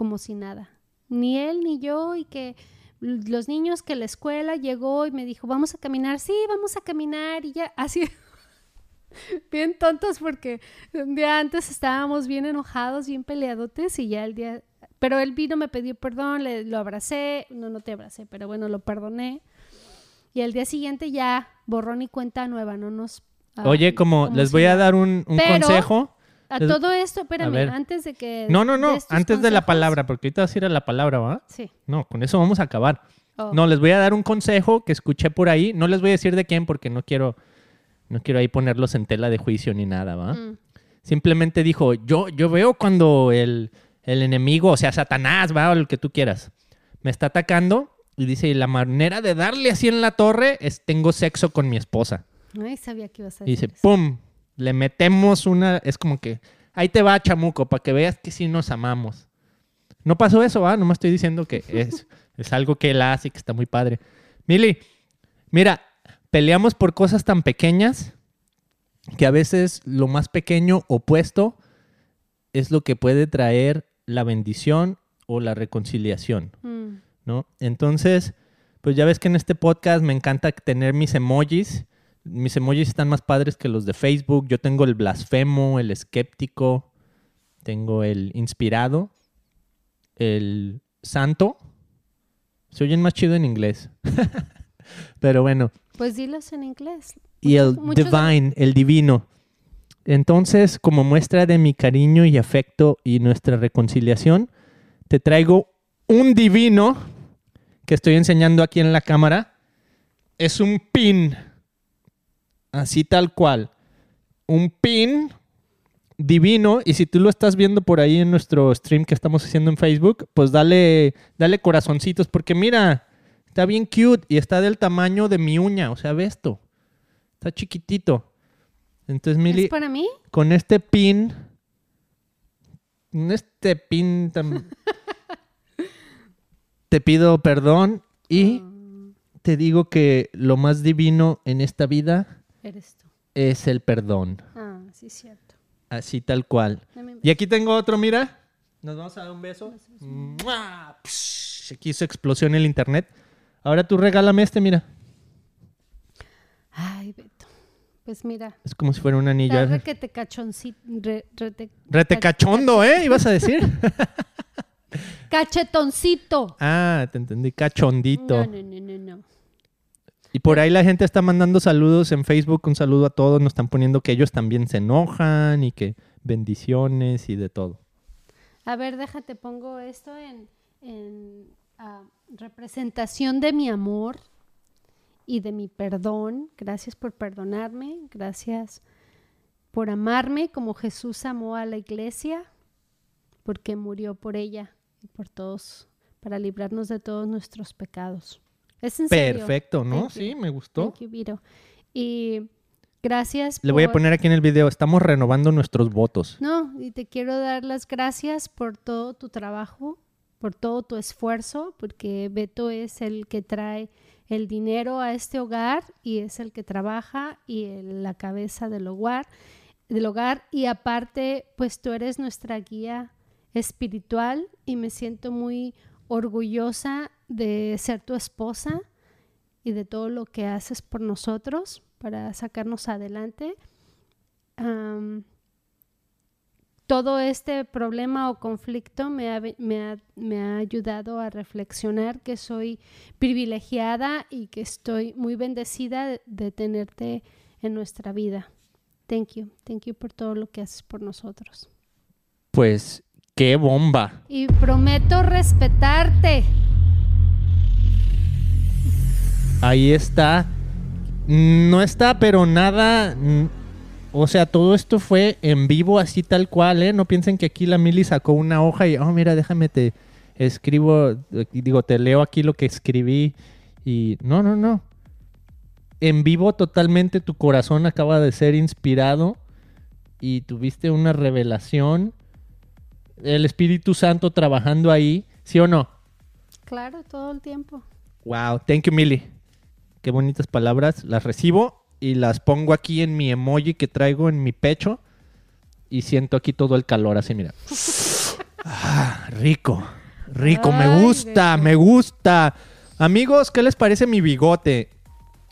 como 0.00 0.16
si 0.16 0.34
nada. 0.34 0.70
Ni 1.10 1.36
él 1.36 1.60
ni 1.60 1.78
yo 1.78 2.14
y 2.14 2.24
que 2.24 2.56
los 3.00 3.48
niños 3.48 3.82
que 3.82 3.96
la 3.96 4.06
escuela 4.06 4.56
llegó 4.56 5.04
y 5.04 5.10
me 5.10 5.26
dijo, 5.26 5.46
vamos 5.46 5.74
a 5.74 5.78
caminar. 5.78 6.20
Sí, 6.20 6.32
vamos 6.48 6.74
a 6.78 6.80
caminar 6.80 7.44
y 7.44 7.52
ya, 7.52 7.74
así. 7.76 8.08
bien 9.52 9.76
tontos 9.78 10.18
porque 10.20 10.62
un 10.94 11.14
día 11.14 11.38
antes 11.38 11.70
estábamos 11.70 12.26
bien 12.28 12.46
enojados, 12.46 13.08
bien 13.08 13.24
peleadotes 13.24 13.98
y 13.98 14.08
ya 14.08 14.24
el 14.24 14.34
día... 14.34 14.62
Pero 14.98 15.18
él 15.18 15.32
vino, 15.32 15.58
me 15.58 15.68
pidió 15.68 15.94
perdón, 15.94 16.44
le, 16.44 16.64
lo 16.64 16.78
abracé. 16.78 17.46
No, 17.50 17.68
no 17.68 17.80
te 17.80 17.92
abracé, 17.92 18.24
pero 18.24 18.46
bueno, 18.46 18.70
lo 18.70 18.78
perdoné. 18.78 19.42
Y 20.32 20.40
al 20.40 20.54
día 20.54 20.64
siguiente 20.64 21.10
ya 21.10 21.46
borrón 21.66 22.00
y 22.00 22.08
cuenta 22.08 22.48
nueva, 22.48 22.78
no 22.78 22.90
nos... 22.90 23.22
ah, 23.56 23.68
Oye, 23.68 23.94
como, 23.94 24.30
les 24.32 24.48
si 24.48 24.52
voy 24.52 24.64
a 24.64 24.76
dar 24.76 24.94
un, 24.94 25.26
un 25.28 25.36
Pero- 25.36 25.66
consejo. 25.66 26.16
A 26.50 26.58
todo 26.58 26.90
esto, 26.92 27.20
espérame, 27.20 27.70
antes 27.70 28.04
de 28.04 28.14
que... 28.14 28.46
No, 28.50 28.64
no, 28.64 28.76
no, 28.76 28.98
antes 29.08 29.40
de 29.40 29.50
la 29.52 29.64
palabra, 29.64 30.04
porque 30.04 30.26
ahorita 30.26 30.42
vas 30.42 30.54
a 30.54 30.58
ir 30.58 30.64
a 30.64 30.68
la 30.68 30.84
palabra, 30.84 31.20
¿va? 31.20 31.44
Sí. 31.46 31.70
No, 31.86 32.06
con 32.06 32.22
eso 32.24 32.38
vamos 32.38 32.58
a 32.58 32.64
acabar. 32.64 33.02
Oh. 33.36 33.52
No, 33.54 33.66
les 33.68 33.78
voy 33.78 33.92
a 33.92 33.98
dar 33.98 34.12
un 34.12 34.22
consejo 34.24 34.84
que 34.84 34.92
escuché 34.92 35.30
por 35.30 35.48
ahí. 35.48 35.72
No 35.72 35.86
les 35.86 36.00
voy 36.00 36.10
a 36.10 36.12
decir 36.12 36.34
de 36.34 36.44
quién 36.44 36.66
porque 36.66 36.90
no 36.90 37.04
quiero, 37.04 37.36
no 38.08 38.20
quiero 38.20 38.40
ahí 38.40 38.48
ponerlos 38.48 38.94
en 38.96 39.06
tela 39.06 39.30
de 39.30 39.38
juicio 39.38 39.72
ni 39.74 39.86
nada, 39.86 40.16
¿va? 40.16 40.34
Mm. 40.34 40.58
Simplemente 41.02 41.62
dijo, 41.62 41.94
yo, 41.94 42.28
yo 42.28 42.50
veo 42.50 42.74
cuando 42.74 43.30
el, 43.32 43.70
el 44.02 44.22
enemigo, 44.22 44.70
o 44.70 44.76
sea, 44.76 44.92
Satanás, 44.92 45.56
va, 45.56 45.70
o 45.70 45.72
el 45.72 45.86
que 45.86 45.98
tú 45.98 46.10
quieras, 46.10 46.50
me 47.02 47.10
está 47.10 47.26
atacando 47.26 47.96
y 48.16 48.26
dice, 48.26 48.48
y 48.48 48.54
la 48.54 48.66
manera 48.66 49.22
de 49.22 49.34
darle 49.34 49.70
así 49.70 49.88
en 49.88 50.00
la 50.00 50.10
torre 50.10 50.58
es 50.60 50.84
tengo 50.84 51.12
sexo 51.12 51.50
con 51.50 51.68
mi 51.68 51.76
esposa. 51.76 52.26
Ay, 52.60 52.76
sabía 52.76 53.08
que 53.08 53.22
ibas 53.22 53.40
a 53.40 53.44
Y 53.44 53.52
decir 53.52 53.68
dice, 53.70 53.78
eso. 53.78 53.82
¡pum! 53.82 54.18
Le 54.60 54.72
metemos 54.72 55.46
una, 55.46 55.78
es 55.78 55.98
como 55.98 56.20
que, 56.20 56.40
ahí 56.72 56.88
te 56.88 57.02
va, 57.02 57.20
chamuco, 57.20 57.66
para 57.66 57.82
que 57.82 57.92
veas 57.92 58.18
que 58.22 58.30
sí 58.30 58.48
nos 58.48 58.70
amamos. 58.70 59.28
No 60.04 60.16
pasó 60.16 60.42
eso, 60.42 60.66
¿ah? 60.66 60.76
Nomás 60.76 60.96
estoy 60.96 61.10
diciendo 61.10 61.46
que 61.46 61.64
es, 61.68 62.06
es 62.36 62.52
algo 62.52 62.76
que 62.76 62.90
él 62.90 63.02
hace 63.02 63.28
y 63.28 63.30
que 63.30 63.38
está 63.38 63.52
muy 63.52 63.66
padre. 63.66 63.98
Mili, 64.46 64.78
mira, 65.50 65.82
peleamos 66.30 66.74
por 66.74 66.94
cosas 66.94 67.24
tan 67.24 67.42
pequeñas 67.42 68.14
que 69.16 69.26
a 69.26 69.30
veces 69.30 69.80
lo 69.84 70.08
más 70.08 70.28
pequeño 70.28 70.84
opuesto 70.88 71.56
es 72.52 72.70
lo 72.70 72.82
que 72.82 72.96
puede 72.96 73.26
traer 73.26 73.86
la 74.06 74.24
bendición 74.24 74.98
o 75.26 75.40
la 75.40 75.54
reconciliación. 75.54 76.52
Mm. 76.62 76.96
¿no? 77.24 77.46
Entonces, 77.60 78.34
pues 78.80 78.96
ya 78.96 79.04
ves 79.04 79.18
que 79.18 79.28
en 79.28 79.36
este 79.36 79.54
podcast 79.54 80.02
me 80.02 80.12
encanta 80.12 80.50
tener 80.52 80.94
mis 80.94 81.14
emojis. 81.14 81.84
Mis 82.24 82.56
emojis 82.56 82.88
están 82.88 83.08
más 83.08 83.22
padres 83.22 83.56
que 83.56 83.68
los 83.68 83.84
de 83.86 83.94
Facebook. 83.94 84.46
Yo 84.48 84.58
tengo 84.58 84.84
el 84.84 84.94
blasfemo, 84.94 85.80
el 85.80 85.90
escéptico, 85.90 86.92
tengo 87.62 88.04
el 88.04 88.30
inspirado, 88.34 89.10
el 90.16 90.82
santo. 91.02 91.56
Se 92.70 92.84
oyen 92.84 93.02
más 93.02 93.14
chido 93.14 93.34
en 93.34 93.44
inglés. 93.44 93.90
Pero 95.20 95.42
bueno, 95.42 95.70
Pues 95.96 96.16
dilos 96.16 96.52
en 96.52 96.64
inglés. 96.64 97.14
y 97.40 97.56
el 97.56 97.76
Muchos- 97.76 97.84
muchos- 97.84 98.04
divine, 98.10 98.52
el 98.56 98.74
divino. 98.74 99.26
Entonces, 100.04 100.78
como 100.78 101.04
muestra 101.04 101.46
de 101.46 101.58
mi 101.58 101.74
cariño 101.74 102.24
y 102.24 102.38
afecto 102.38 102.96
y 103.04 103.18
nuestra 103.20 103.56
reconciliación, 103.56 104.50
te 105.08 105.20
traigo 105.20 105.68
un 106.06 106.34
divino 106.34 106.96
que 107.86 107.94
estoy 107.94 108.14
enseñando 108.14 108.62
aquí 108.62 108.80
en 108.80 108.92
la 108.92 109.00
cámara. 109.00 109.58
Es 110.38 110.58
un 110.60 110.80
pin, 110.92 111.36
así 112.72 113.04
tal 113.04 113.32
cual. 113.34 113.70
Un 114.46 114.70
pin 114.70 115.30
divino 116.18 116.80
y 116.84 116.94
si 116.94 117.06
tú 117.06 117.18
lo 117.20 117.30
estás 117.30 117.56
viendo 117.56 117.80
por 117.80 118.00
ahí 118.00 118.18
en 118.18 118.30
nuestro 118.30 118.74
stream 118.74 119.04
que 119.04 119.14
estamos 119.14 119.44
haciendo 119.44 119.70
en 119.70 119.76
Facebook, 119.76 120.28
pues 120.34 120.52
dale, 120.52 121.14
dale 121.38 121.60
corazoncitos 121.60 122.28
porque 122.28 122.54
mira, 122.54 123.06
está 123.46 123.64
bien 123.66 123.86
cute 123.86 124.24
y 124.28 124.36
está 124.36 124.60
del 124.60 124.78
tamaño 124.78 125.28
de 125.28 125.38
mi 125.38 125.58
uña, 125.58 125.90
o 125.90 125.96
sea, 125.96 126.12
ve 126.12 126.24
esto. 126.24 126.60
Está 127.34 127.50
chiquitito. 127.52 128.26
Entonces, 129.08 129.42
Mili, 129.42 129.64
¿Es 129.64 129.70
para 129.70 129.88
mí? 129.88 130.06
con 130.30 130.52
este 130.52 130.78
pin, 130.78 131.32
con 133.10 133.32
este 133.32 133.74
pin 133.76 134.30
tan- 134.32 134.68
te 136.88 137.00
pido 137.00 137.38
perdón 137.42 138.02
y 138.28 138.60
Mm, 138.60 139.14
te 139.42 139.56
digo 139.56 139.88
que 139.88 140.28
lo 140.32 140.56
más 140.56 140.82
divino 140.82 141.40
en 141.44 141.60
esta 141.60 141.86
vida 141.86 142.39
eres 142.62 142.96
tú. 142.96 143.06
es 143.34 143.66
el 143.66 143.80
perdón, 143.80 144.42
Ah, 144.56 144.80
sí, 144.92 145.08
cierto. 145.10 145.54
así 145.88 146.20
tal 146.20 146.46
cual. 146.46 146.80
Y 147.22 147.30
aquí 147.30 147.46
tengo 147.46 147.74
otro, 147.74 147.96
mira. 147.98 148.38
Nos 148.82 148.96
vamos 148.96 149.16
a 149.18 149.22
dar 149.22 149.30
un 149.32 149.42
beso. 149.42 149.72
Psh, 151.04 151.72
Aquí 151.74 151.90
hizo 151.90 152.04
explosión 152.04 152.54
el 152.54 152.64
internet. 152.66 153.06
Ahora 153.62 153.86
tú 153.86 153.96
regálame 153.96 154.42
este, 154.42 154.60
mira. 154.60 154.82
Ay, 156.72 157.12
Beto. 157.12 157.46
Pues 158.04 158.24
mira, 158.24 158.56
Es 158.64 158.74
como 158.74 158.92
si 158.92 159.00
fuera 159.00 159.18
un 159.18 159.28
anillo. 159.28 159.66
requete 159.66 160.08
cachoncito. 160.08 160.78
re- 161.00 161.26
rete- 161.36 161.70
Rete 161.88 162.16
cach- 162.16 162.20
cachondo, 162.20 162.82
¿eh? 162.82 163.04
Ibas 163.04 163.26
a 163.26 163.30
decir. 163.30 163.60
Cachetoncito. 165.30 166.56
ah, 166.58 167.06
te 167.12 167.18
entendí. 167.18 167.52
Cachondito. 167.52 168.44
No, 168.46 168.50
no, 168.50 168.62
no, 168.62 168.80
no, 168.80 168.98
no. 169.16 169.22
Y 170.32 170.40
por 170.40 170.60
ahí 170.60 170.70
la 170.70 170.84
gente 170.84 171.04
está 171.04 171.22
mandando 171.22 171.58
saludos 171.58 172.12
en 172.12 172.24
Facebook. 172.24 172.62
Un 172.66 172.76
saludo 172.76 173.06
a 173.06 173.10
todos. 173.10 173.40
Nos 173.40 173.50
están 173.50 173.68
poniendo 173.68 174.00
que 174.00 174.12
ellos 174.12 174.30
también 174.30 174.68
se 174.68 174.76
enojan 174.76 175.64
y 175.64 175.72
que 175.72 175.96
bendiciones 176.22 177.28
y 177.28 177.36
de 177.36 177.48
todo. 177.48 177.80
A 178.64 178.76
ver, 178.76 178.96
déjate, 178.96 179.34
pongo 179.34 179.80
esto 179.80 180.12
en, 180.16 181.48
ah, 181.78 182.02
representación 182.28 183.40
de 183.40 183.52
mi 183.52 183.68
amor 183.68 184.20
y 185.26 185.40
de 185.40 185.50
mi 185.50 185.66
perdón. 185.66 186.50
Gracias 186.56 186.94
por 186.94 187.12
perdonarme, 187.12 187.98
gracias 188.10 188.82
por 189.72 189.90
amarme 189.90 190.50
como 190.50 190.74
Jesús 190.74 191.24
amó 191.24 191.56
a 191.56 191.66
la 191.66 191.76
iglesia, 191.76 192.44
porque 193.42 193.76
murió 193.76 194.14
por 194.14 194.36
ella 194.36 194.76
y 195.00 195.06
por 195.06 195.28
todos, 195.28 195.88
para 196.20 196.38
librarnos 196.38 196.88
de 196.88 197.00
todos 197.00 197.26
nuestros 197.26 197.72
pecados. 197.72 198.40
Es 198.82 198.98
en 199.00 199.08
serio. 199.08 199.40
Perfecto, 199.46 199.84
¿no? 199.84 200.02
Thank 200.02 200.12
you. 200.14 200.20
Sí, 200.20 200.34
me 200.34 200.48
gustó. 200.50 200.84
Thank 200.90 201.00
you, 201.00 201.08
Vito. 201.10 201.42
Y 201.92 202.42
gracias 203.02 203.58
Le 203.62 203.72
voy 203.72 203.82
a 203.84 203.92
poner 203.92 204.12
aquí 204.12 204.26
en 204.26 204.32
el 204.32 204.40
video. 204.40 204.68
Estamos 204.68 205.02
renovando 205.02 205.52
nuestros 205.52 205.90
votos. 205.90 206.36
no, 206.40 206.72
y 206.80 206.90
te 206.92 207.06
quiero 207.06 207.38
dar 207.38 207.64
las 207.64 207.86
gracias 207.86 208.48
por 208.48 208.76
todo 208.76 209.14
tu 209.14 209.28
trabajo, 209.28 209.98
por 210.38 210.54
todo 210.54 210.82
tu 210.82 210.96
esfuerzo, 210.96 211.74
porque 211.78 212.28
Beto 212.32 212.70
es 212.70 213.00
el 213.02 213.26
que 213.26 213.42
trae 213.42 213.90
el 214.28 214.46
dinero 214.46 215.00
a 215.00 215.12
este 215.12 215.40
hogar 215.40 215.82
y 216.02 216.18
es 216.18 216.38
el 216.40 216.52
que 216.52 216.62
trabaja 216.62 217.38
y 217.46 217.64
el- 217.64 218.02
la 218.04 218.14
cabeza 218.14 218.68
del 218.68 218.86
hogar, 218.86 219.26
del 219.88 220.06
hogar 220.06 220.44
y 220.52 220.66
aparte, 220.66 221.46
pues 221.56 221.80
tú 221.82 221.92
eres 221.92 222.18
nuestra 222.20 222.60
guía 222.60 223.12
espiritual 223.54 224.46
y 224.64 224.76
me 224.76 224.90
siento 224.90 225.32
muy 225.32 225.74
orgullosa 226.10 227.10
de 227.28 227.76
ser 227.78 228.00
tu 228.00 228.14
esposa 228.14 228.80
y 229.62 229.72
de 229.72 229.84
todo 229.84 230.08
lo 230.08 230.24
que 230.26 230.46
haces 230.46 230.82
por 230.82 231.00
nosotros 231.00 231.82
para 231.98 232.32
sacarnos 232.34 232.88
adelante. 232.88 233.54
Todo 236.86 237.20
este 237.20 237.64
problema 237.64 238.28
o 238.30 238.40
conflicto 238.40 239.10
me 239.10 239.30
ha, 239.30 239.40
me 239.58 239.80
ha- 239.82 239.98
me 240.16 240.40
ha 240.42 240.56
ayudado 240.56 241.20
a 241.20 241.30
reflexionar 241.30 242.20
que 242.20 242.36
soy 242.36 242.80
privilegiada 243.20 244.26
y 244.28 244.48
que 244.48 244.60
estoy 244.62 245.12
muy 245.14 245.36
bendecida 245.36 246.06
de, 246.08 246.20
de 246.26 246.50
tenerte 246.50 247.22
en 247.62 247.74
nuestra 247.74 248.12
vida. 248.12 248.50
Thank 249.06 249.34
you, 249.36 249.50
thank 249.62 249.84
you 249.86 249.94
por 249.94 250.12
todo 250.12 250.34
lo 250.34 250.48
que 250.50 250.62
haces 250.62 250.82
por 250.82 251.00
nosotros. 251.00 251.68
Pues, 252.50 253.04
qué 253.34 253.56
bomba. 253.56 254.22
Y 254.28 254.46
prometo 254.46 255.22
respetarte. 255.22 256.44
Ahí 259.60 259.92
está. 259.92 260.46
No 261.26 261.82
está, 261.82 262.18
pero 262.18 262.46
nada. 262.46 263.14
O 264.12 264.26
sea, 264.26 264.46
todo 264.46 264.74
esto 264.74 264.98
fue 264.98 265.38
en 265.42 265.68
vivo, 265.68 265.98
así 265.98 266.22
tal 266.22 266.48
cual, 266.48 266.82
¿eh? 266.82 266.92
No 266.92 267.04
piensen 267.04 267.38
que 267.38 267.46
aquí 267.46 267.66
la 267.66 267.78
Mili 267.78 268.04
sacó 268.04 268.32
una 268.32 268.62
hoja 268.62 268.88
y, 268.88 268.96
oh, 268.96 269.12
mira, 269.12 269.34
déjame 269.34 269.68
te 269.68 269.92
escribo, 270.34 271.16
digo, 271.52 271.82
te 271.82 271.98
leo 271.98 272.22
aquí 272.22 272.42
lo 272.42 272.54
que 272.54 272.66
escribí. 272.66 273.34
Y 273.84 274.18
no, 274.22 274.42
no, 274.42 274.56
no. 274.56 274.82
En 276.00 276.24
vivo 276.24 276.54
totalmente 276.54 277.20
tu 277.20 277.34
corazón 277.34 277.86
acaba 277.86 278.20
de 278.20 278.32
ser 278.32 278.54
inspirado 278.54 279.36
y 280.20 280.40
tuviste 280.40 280.90
una 280.90 281.12
revelación. 281.12 282.14
El 283.22 283.44
Espíritu 283.44 283.94
Santo 283.94 284.30
trabajando 284.30 284.90
ahí, 284.90 285.24
¿sí 285.44 285.58
o 285.58 285.66
no? 285.66 285.88
Claro, 286.64 287.02
todo 287.08 287.32
el 287.32 287.40
tiempo. 287.40 287.82
Wow, 288.24 288.60
thank 288.66 288.84
you, 288.84 288.92
Millie. 288.92 289.28
Qué 290.02 290.10
bonitas 290.10 290.46
palabras. 290.46 291.04
Las 291.04 291.24
recibo 291.24 291.84
y 292.00 292.14
las 292.14 292.40
pongo 292.40 292.72
aquí 292.72 293.02
en 293.02 293.16
mi 293.16 293.30
emoji 293.30 293.74
que 293.74 293.88
traigo 293.88 294.28
en 294.28 294.42
mi 294.42 294.52
pecho. 294.52 295.00
Y 295.88 296.02
siento 296.02 296.36
aquí 296.36 296.52
todo 296.52 296.76
el 296.76 296.84
calor, 296.84 297.18
así, 297.18 297.34
mira. 297.34 297.52
Ah, 298.64 299.26
rico, 299.30 299.82
rico, 300.28 300.70
me 300.70 301.02
gusta, 301.02 301.56
rico. 301.56 301.64
me 301.64 301.74
gusta. 301.74 302.54
Amigos, 302.98 303.50
¿qué 303.50 303.62
les 303.62 303.74
parece 303.74 304.06
mi 304.06 304.20
bigote? 304.20 304.90